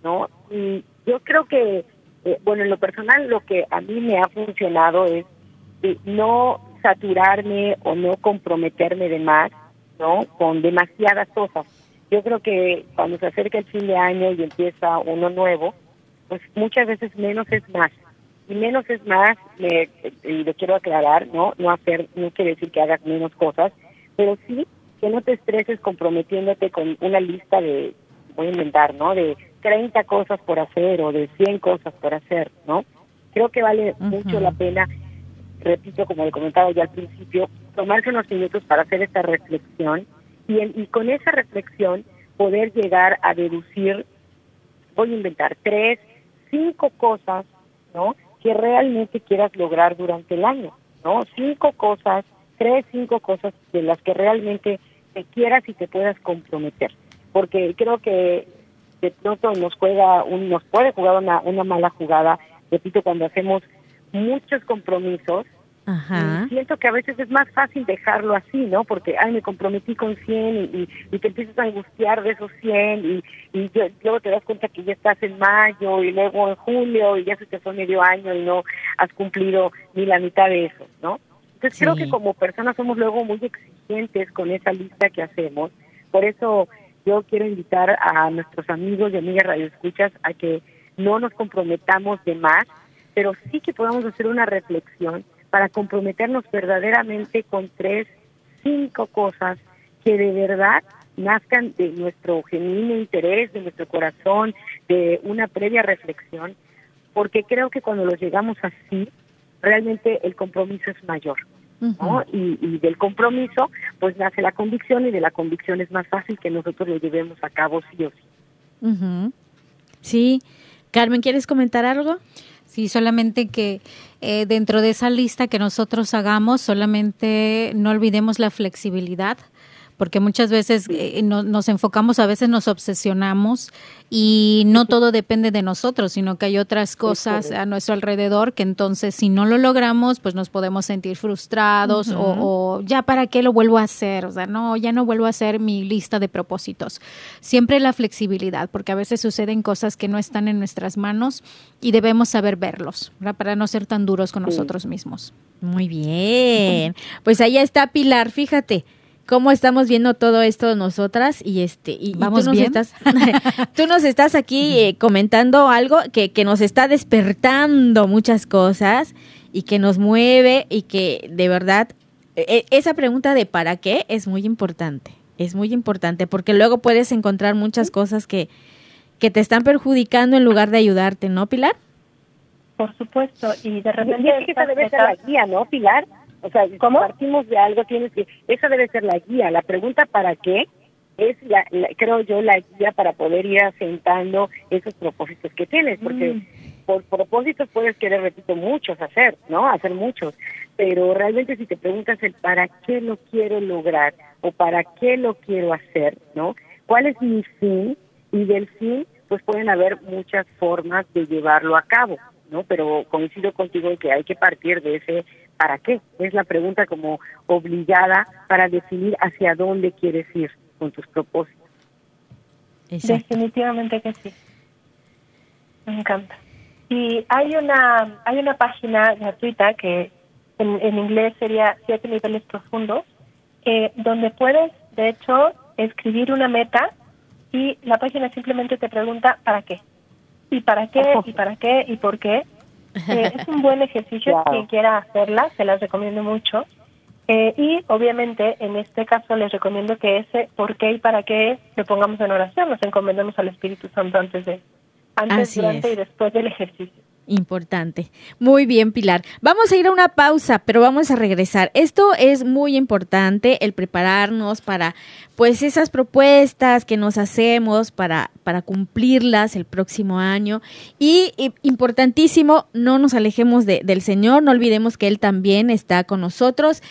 ¿no? 0.03 0.27
Y 0.49 0.83
yo 1.05 1.19
creo 1.19 1.45
que, 1.45 1.85
eh, 2.25 2.39
bueno, 2.43 2.63
en 2.63 2.71
lo 2.71 2.77
personal 2.77 3.27
lo 3.29 3.41
que 3.41 3.63
a 3.69 3.79
mí 3.79 4.01
me 4.01 4.17
ha 4.17 4.27
funcionado 4.27 5.05
es 5.05 5.25
no 6.03 6.59
saturarme 6.81 7.77
o 7.83 7.93
no 7.93 8.17
comprometerme 8.17 9.07
de 9.07 9.19
más, 9.19 9.51
¿no? 9.99 10.25
Con 10.39 10.63
demasiadas 10.63 11.27
cosas. 11.29 11.67
Yo 12.09 12.23
creo 12.23 12.39
que 12.39 12.85
cuando 12.95 13.19
se 13.19 13.27
acerca 13.27 13.59
el 13.59 13.65
fin 13.65 13.85
de 13.85 13.95
año 13.95 14.31
y 14.31 14.41
empieza 14.41 14.97
uno 14.97 15.29
nuevo, 15.29 15.75
pues 16.27 16.41
muchas 16.55 16.87
veces 16.87 17.15
menos 17.15 17.45
es 17.51 17.69
más. 17.69 17.91
Y 18.47 18.55
menos 18.55 18.87
es 18.89 19.05
más, 19.05 19.37
y 19.57 20.43
lo 20.43 20.53
quiero 20.53 20.75
aclarar, 20.75 21.27
¿no? 21.27 21.53
No 21.57 21.71
hacer, 21.71 22.07
no 22.15 22.29
quiere 22.31 22.51
decir 22.51 22.71
que 22.71 22.81
hagas 22.81 23.03
menos 23.05 23.33
cosas, 23.35 23.71
pero 24.15 24.37
sí 24.47 24.67
que 25.01 25.09
no 25.09 25.21
te 25.21 25.33
estreses 25.33 25.79
comprometiéndote 25.79 26.69
con 26.69 26.97
una 27.01 27.19
lista 27.19 27.59
de, 27.59 27.95
voy 28.35 28.47
a 28.47 28.51
inventar, 28.51 28.93
¿no? 28.93 29.15
De 29.15 29.35
30 29.61 30.03
cosas 30.03 30.39
por 30.41 30.59
hacer 30.59 31.01
o 31.01 31.11
de 31.11 31.27
100 31.37 31.59
cosas 31.59 31.93
por 31.95 32.13
hacer, 32.13 32.51
¿no? 32.67 32.85
Creo 33.33 33.49
que 33.49 33.63
vale 33.63 33.95
mucho 33.99 34.39
la 34.39 34.51
pena, 34.51 34.87
repito, 35.59 36.05
como 36.05 36.23
he 36.23 36.31
comentado 36.31 36.71
ya 36.71 36.83
al 36.83 36.91
principio, 36.91 37.49
tomarse 37.75 38.09
unos 38.09 38.29
minutos 38.29 38.63
para 38.65 38.83
hacer 38.83 39.01
esta 39.01 39.21
reflexión 39.23 40.05
y, 40.47 40.61
y 40.61 40.87
con 40.87 41.09
esa 41.09 41.31
reflexión 41.31 42.05
poder 42.37 42.71
llegar 42.73 43.17
a 43.21 43.33
deducir, 43.33 44.05
voy 44.95 45.11
a 45.11 45.17
inventar, 45.17 45.57
tres, 45.63 45.99
cinco 46.49 46.89
cosas, 46.91 47.45
¿no? 47.93 48.15
Que 48.45 48.53
realmente 48.53 49.19
quieras 49.19 49.53
lograr 49.57 49.97
durante 49.97 50.35
el 50.35 50.45
año, 50.45 50.71
¿no? 51.03 51.23
Cinco 51.35 51.73
cosas 51.73 52.23
tres, 52.57 52.85
cinco 52.91 53.19
cosas 53.19 53.53
de 53.71 53.81
las 53.81 54.01
que 54.01 54.13
realmente 54.13 54.79
te 55.13 55.23
quieras 55.25 55.67
y 55.67 55.73
te 55.73 55.87
puedas 55.87 56.19
comprometer. 56.19 56.91
Porque 57.31 57.73
creo 57.75 57.97
que 57.99 58.47
de 59.01 59.11
pronto 59.11 59.51
nos 59.53 59.75
juega 59.75 60.23
un, 60.23 60.49
nos 60.49 60.63
puede 60.65 60.91
jugar 60.93 61.17
una, 61.17 61.41
una 61.41 61.63
mala 61.63 61.89
jugada, 61.89 62.39
repito, 62.71 63.01
cuando 63.01 63.25
hacemos 63.25 63.63
muchos 64.11 64.63
compromisos, 64.63 65.45
siento 66.49 66.77
que 66.77 66.87
a 66.87 66.91
veces 66.91 67.17
es 67.19 67.29
más 67.29 67.49
fácil 67.51 67.85
dejarlo 67.85 68.35
así, 68.35 68.57
¿no? 68.57 68.83
Porque, 68.83 69.15
ay, 69.19 69.33
me 69.33 69.41
comprometí 69.41 69.95
con 69.95 70.15
100 70.15 70.55
y, 70.73 70.89
y, 71.11 71.19
te 71.19 71.27
empiezas 71.27 71.57
a 71.59 71.63
angustiar 71.63 72.23
de 72.23 72.31
esos 72.31 72.51
100 72.61 73.05
y, 73.05 73.23
y 73.53 73.71
luego 74.03 74.19
te 74.19 74.31
das 74.31 74.43
cuenta 74.43 74.67
que 74.67 74.83
ya 74.83 74.93
estás 74.93 75.21
en 75.21 75.37
mayo 75.37 76.03
y 76.03 76.11
luego 76.11 76.49
en 76.49 76.55
julio 76.55 77.17
y 77.17 77.25
ya 77.25 77.35
se 77.35 77.45
te 77.45 77.59
fue 77.59 77.73
medio 77.73 78.01
año 78.01 78.33
y 78.33 78.43
no 78.43 78.63
has 78.97 79.13
cumplido 79.13 79.71
ni 79.93 80.05
la 80.05 80.19
mitad 80.19 80.47
de 80.47 80.65
eso, 80.65 80.87
¿no? 81.01 81.19
Entonces 81.55 81.79
creo 81.79 81.95
que 81.95 82.09
como 82.09 82.33
personas 82.33 82.75
somos 82.75 82.97
luego 82.97 83.23
muy 83.23 83.39
exigentes 83.41 84.31
con 84.31 84.51
esa 84.51 84.71
lista 84.71 85.09
que 85.09 85.23
hacemos. 85.23 85.71
Por 86.11 86.25
eso 86.25 86.67
yo 87.05 87.23
quiero 87.23 87.45
invitar 87.45 87.97
a 88.01 88.29
nuestros 88.29 88.69
amigos 88.69 89.13
y 89.13 89.17
amigas 89.17 89.45
radioescuchas 89.45 90.11
a 90.23 90.33
que 90.33 90.61
no 90.97 91.19
nos 91.19 91.31
comprometamos 91.33 92.23
de 92.25 92.35
más, 92.35 92.65
pero 93.13 93.33
sí 93.51 93.61
que 93.61 93.73
podamos 93.73 94.03
hacer 94.05 94.27
una 94.27 94.45
reflexión 94.45 95.23
para 95.49 95.69
comprometernos 95.69 96.43
verdaderamente 96.51 97.43
con 97.43 97.69
tres, 97.75 98.07
cinco 98.63 99.07
cosas 99.07 99.57
que 100.03 100.17
de 100.17 100.31
verdad 100.31 100.83
nazcan 101.17 101.73
de 101.77 101.89
nuestro 101.89 102.43
genuino 102.43 102.95
interés, 102.95 103.53
de 103.53 103.61
nuestro 103.61 103.87
corazón, 103.87 104.53
de 104.87 105.19
una 105.23 105.47
previa 105.47 105.81
reflexión, 105.81 106.55
porque 107.13 107.43
creo 107.43 107.69
que 107.69 107.81
cuando 107.81 108.05
lo 108.05 108.13
llegamos 108.15 108.57
así, 108.61 109.09
realmente 109.61 110.19
el 110.23 110.35
compromiso 110.35 110.91
es 110.91 111.03
mayor. 111.05 111.37
¿no? 111.81 112.23
y, 112.31 112.79
del 112.79 112.97
compromiso, 112.97 113.69
pues 113.99 114.17
nace 114.17 114.41
la 114.41 114.53
convicción 114.53 115.05
y 115.05 115.11
de 115.11 115.19
la 115.19 115.29
convicción 115.29 115.81
es 115.81 115.91
más 115.91 116.07
fácil 116.07 116.39
que 116.39 116.49
nosotros 116.49 116.87
lo 116.87 116.97
llevemos 116.97 117.37
a 117.43 117.49
cabo 117.49 117.81
sí 117.91 118.05
o 118.05 118.11
sí. 118.11 119.31
Sí. 120.01 120.41
Carmen, 120.91 121.21
¿quieres 121.21 121.45
comentar 121.45 121.85
algo? 121.85 122.17
Sí, 122.65 122.89
solamente 122.89 123.47
que 123.47 123.81
eh, 124.21 124.45
dentro 124.47 124.81
de 124.81 124.89
esa 124.89 125.09
lista 125.09 125.47
que 125.47 125.59
nosotros 125.59 126.13
hagamos, 126.13 126.61
solamente 126.61 127.71
no 127.75 127.91
olvidemos 127.91 128.39
la 128.39 128.49
flexibilidad 128.49 129.37
porque 129.97 130.19
muchas 130.19 130.49
veces 130.49 130.87
eh, 130.89 131.21
nos 131.23 131.69
enfocamos, 131.69 132.19
a 132.19 132.25
veces 132.25 132.49
nos 132.49 132.67
obsesionamos 132.67 133.71
y 134.09 134.63
no 134.65 134.85
todo 134.85 135.11
depende 135.11 135.51
de 135.51 135.61
nosotros, 135.61 136.13
sino 136.13 136.37
que 136.37 136.47
hay 136.47 136.57
otras 136.57 136.95
cosas 136.95 137.51
a 137.51 137.65
nuestro 137.65 137.93
alrededor 137.93 138.53
que 138.53 138.63
entonces 138.63 139.15
si 139.15 139.29
no 139.29 139.45
lo 139.45 139.57
logramos, 139.57 140.19
pues 140.19 140.35
nos 140.35 140.49
podemos 140.49 140.85
sentir 140.85 141.15
frustrados 141.15 142.13
o, 142.15 142.81
ya 142.83 143.03
para 143.03 143.27
qué 143.27 143.41
lo 143.41 143.53
vuelvo 143.53 143.77
a 143.77 143.83
hacer, 143.83 144.25
o 144.25 144.31
sea, 144.31 144.45
no, 144.45 144.75
ya 144.75 144.91
no 144.91 145.05
vuelvo 145.05 145.25
a 145.25 145.29
hacer 145.29 145.59
mi 145.59 145.83
lista 145.83 146.19
de 146.19 146.27
propósitos. 146.27 146.99
Siempre 147.39 147.79
la 147.79 147.93
flexibilidad, 147.93 148.69
porque 148.69 148.91
a 148.91 148.95
veces 148.95 149.21
suceden 149.21 149.61
cosas 149.61 149.95
que 149.95 150.07
no 150.07 150.17
están 150.17 150.47
en 150.47 150.59
nuestras 150.59 150.97
manos 150.97 151.43
y 151.81 151.91
debemos 151.91 152.29
saber 152.29 152.57
verlos, 152.57 153.11
para 153.37 153.55
no 153.55 153.67
ser 153.67 153.85
tan 153.85 154.05
duros 154.05 154.31
con 154.31 154.43
nosotros 154.43 154.85
mismos. 154.85 155.33
Muy 155.61 155.87
bien. 155.87 156.95
Pues 157.23 157.39
ahí 157.39 157.57
está 157.57 157.87
Pilar, 157.87 158.29
fíjate 158.29 158.85
cómo 159.25 159.51
estamos 159.51 159.87
viendo 159.87 160.13
todo 160.13 160.41
esto 160.41 160.75
nosotras 160.75 161.41
y 161.43 161.61
este 161.61 161.91
y, 161.91 162.13
¿Vamos 162.17 162.41
tú 162.41 162.45
nos 162.47 162.57
bien? 162.57 162.65
estás 162.65 162.93
tú 163.75 163.87
nos 163.87 164.03
estás 164.03 164.35
aquí 164.35 164.79
eh, 164.79 164.95
comentando 164.97 165.67
algo 165.67 165.97
que, 166.11 166.31
que 166.31 166.43
nos 166.43 166.61
está 166.61 166.87
despertando 166.87 168.07
muchas 168.07 168.45
cosas 168.45 169.15
y 169.51 169.63
que 169.63 169.79
nos 169.79 169.97
mueve 169.97 170.67
y 170.69 170.83
que 170.83 171.29
de 171.31 171.47
verdad 171.49 171.89
e, 172.35 172.41
e, 172.47 172.65
esa 172.77 172.93
pregunta 172.93 173.33
de 173.33 173.45
para 173.45 173.77
qué 173.77 174.05
es 174.09 174.27
muy 174.27 174.45
importante 174.45 175.11
Es 175.37 175.55
muy 175.55 175.73
importante 175.73 176.27
porque 176.27 176.53
luego 176.53 176.79
puedes 176.79 177.11
encontrar 177.11 177.55
muchas 177.55 177.91
cosas 177.91 178.27
que, 178.27 178.49
que 179.19 179.31
te 179.31 179.39
están 179.39 179.63
perjudicando 179.63 180.37
en 180.37 180.43
lugar 180.43 180.69
de 180.69 180.77
ayudarte, 180.77 181.29
¿no, 181.29 181.47
Pilar? 181.47 181.75
Por 182.77 182.95
supuesto, 182.97 183.47
y 183.63 183.81
de 183.81 183.91
repente... 183.91 184.21
Y 184.21 184.51
esa 184.51 184.65
debe 184.65 184.89
ser 184.89 184.99
la 184.99 185.15
guía, 185.15 185.45
¿no, 185.45 185.65
Pilar? 185.65 186.05
O 186.45 186.49
sea, 186.51 186.65
¿cómo 186.77 186.99
partimos 186.99 187.47
de 187.47 187.57
algo? 187.57 187.83
Tienes 187.85 188.11
que... 188.11 188.27
Esa 188.47 188.69
debe 188.69 188.87
ser 188.89 189.03
la 189.03 189.17
guía. 189.19 189.49
La 189.49 189.61
pregunta 189.61 190.05
¿para 190.05 190.35
qué? 190.35 190.65
es, 191.17 191.41
la, 191.43 191.65
creo 191.97 192.21
yo, 192.21 192.41
la 192.41 192.59
guía 192.77 192.91
para 192.91 193.13
poder 193.13 193.45
ir 193.45 193.61
asentando 193.61 194.49
esos 194.69 194.93
propósitos 194.95 195.51
que 195.53 195.65
tienes, 195.65 195.99
porque 195.99 196.33
mm. 196.33 196.85
por 196.85 197.03
propósitos 197.03 197.69
puedes 197.69 197.95
querer, 197.97 198.21
repito, 198.21 198.55
muchos 198.55 199.01
hacer, 199.01 199.37
¿no? 199.49 199.67
Hacer 199.69 199.93
muchos, 199.93 200.37
pero 200.75 201.13
realmente 201.13 201.55
si 201.55 201.65
te 201.65 201.77
preguntas 201.77 202.21
el 202.21 202.33
para 202.33 202.67
qué 202.67 203.01
lo 203.01 203.17
quiero 203.17 203.61
lograr 203.61 204.13
o 204.41 204.51
para 204.51 204.83
qué 204.83 205.17
lo 205.17 205.35
quiero 205.35 205.73
hacer, 205.73 206.17
¿no? 206.33 206.55
¿Cuál 206.85 207.07
es 207.07 207.21
mi 207.21 207.43
fin? 207.59 207.97
Y 208.31 208.43
del 208.43 208.67
fin, 208.67 209.07
pues 209.29 209.41
pueden 209.43 209.69
haber 209.69 210.01
muchas 210.01 210.45
formas 210.59 211.05
de 211.13 211.25
llevarlo 211.25 211.77
a 211.77 211.83
cabo, 211.83 212.17
¿no? 212.49 212.63
Pero 212.63 213.05
coincido 213.09 213.53
contigo 213.53 213.89
en 213.89 213.97
que 213.97 214.11
hay 214.11 214.23
que 214.23 214.35
partir 214.35 214.81
de 214.81 214.97
ese 214.97 215.25
para 215.57 215.77
qué. 215.77 216.01
Es 216.19 216.33
la 216.33 216.43
pregunta 216.43 216.85
como 216.85 217.19
obligada 217.47 218.27
para 218.47 218.69
definir 218.69 219.15
hacia 219.19 219.55
dónde 219.55 219.91
quieres 219.91 220.27
ir 220.35 220.51
con 220.79 220.91
tus 220.91 221.07
propósitos. 221.07 221.63
Definitivamente 222.89 224.01
que 224.01 224.13
sí. 224.13 224.33
Me 225.85 225.99
encanta. 225.99 226.35
Y 226.89 227.25
hay 227.29 227.55
una 227.55 228.21
hay 228.25 228.37
una 228.39 228.57
página 228.57 229.15
gratuita 229.15 229.73
que 229.73 230.11
en, 230.59 230.81
en 230.81 230.97
inglés 230.97 231.33
sería 231.39 231.77
siete 231.85 232.07
niveles 232.07 232.43
profundos, 232.43 233.03
eh, 233.65 233.91
donde 233.95 234.29
puedes, 234.29 234.71
de 234.95 235.09
hecho, 235.09 235.53
escribir 235.77 236.31
una 236.31 236.47
meta 236.47 236.91
y 237.51 237.77
la 237.83 237.97
página 237.97 238.29
simplemente 238.29 238.77
te 238.77 238.89
pregunta 238.89 239.39
para 239.43 239.61
qué. 239.63 239.81
Y 240.49 240.61
para 240.61 240.87
qué, 240.87 241.01
y 241.25 241.33
para 241.33 241.55
qué, 241.55 241.85
y 241.87 241.97
por 241.97 242.19
qué. 242.19 242.43
Eh, 243.09 243.33
es 243.35 243.47
un 243.47 243.61
buen 243.61 243.81
ejercicio, 243.81 244.43
quien 244.49 244.65
quiera 244.67 244.97
hacerla, 244.97 245.49
se 245.57 245.65
las 245.65 245.79
recomiendo 245.79 246.23
mucho. 246.23 246.65
Eh, 247.27 247.53
y 247.57 247.83
obviamente 247.87 248.55
en 248.59 248.75
este 248.75 249.03
caso 249.03 249.35
les 249.35 249.51
recomiendo 249.51 249.97
que 249.97 250.19
ese 250.19 250.47
por 250.55 250.77
qué 250.77 250.91
y 250.91 250.99
para 250.99 251.23
qué 251.23 251.57
lo 251.75 251.83
pongamos 251.83 252.19
en 252.19 252.29
oración, 252.29 252.69
nos 252.69 252.81
encomendemos 252.83 253.37
al 253.39 253.47
Espíritu 253.47 253.87
Santo 253.95 254.19
antes 254.19 254.45
de, 254.45 254.61
antes, 255.15 255.55
durante 255.55 255.91
y 255.91 255.95
después 255.95 256.31
del 256.33 256.45
ejercicio. 256.45 257.01
Importante. 257.27 258.11
Muy 258.39 258.65
bien, 258.65 258.91
Pilar. 258.91 259.23
Vamos 259.41 259.71
a 259.71 259.75
ir 259.75 259.87
a 259.87 259.91
una 259.91 260.09
pausa, 260.09 260.59
pero 260.59 260.79
vamos 260.79 261.09
a 261.09 261.15
regresar. 261.15 261.71
Esto 261.73 262.13
es 262.13 262.43
muy 262.43 262.77
importante, 262.77 263.63
el 263.65 263.73
prepararnos 263.73 264.61
para, 264.61 264.93
pues, 265.35 265.63
esas 265.63 265.89
propuestas 265.89 266.85
que 266.85 266.97
nos 266.97 267.17
hacemos 267.17 267.89
para, 267.89 268.29
para 268.43 268.61
cumplirlas 268.61 269.55
el 269.55 269.65
próximo 269.65 270.19
año. 270.19 270.61
Y, 270.99 271.33
importantísimo, 271.63 272.67
no 272.73 272.99
nos 272.99 273.15
alejemos 273.15 273.65
de, 273.65 273.81
del 273.83 274.01
Señor, 274.01 274.43
no 274.43 274.51
olvidemos 274.51 274.97
que 274.97 275.07
Él 275.07 275.19
también 275.19 275.71
está 275.71 276.03
con 276.03 276.21
nosotros 276.21 276.83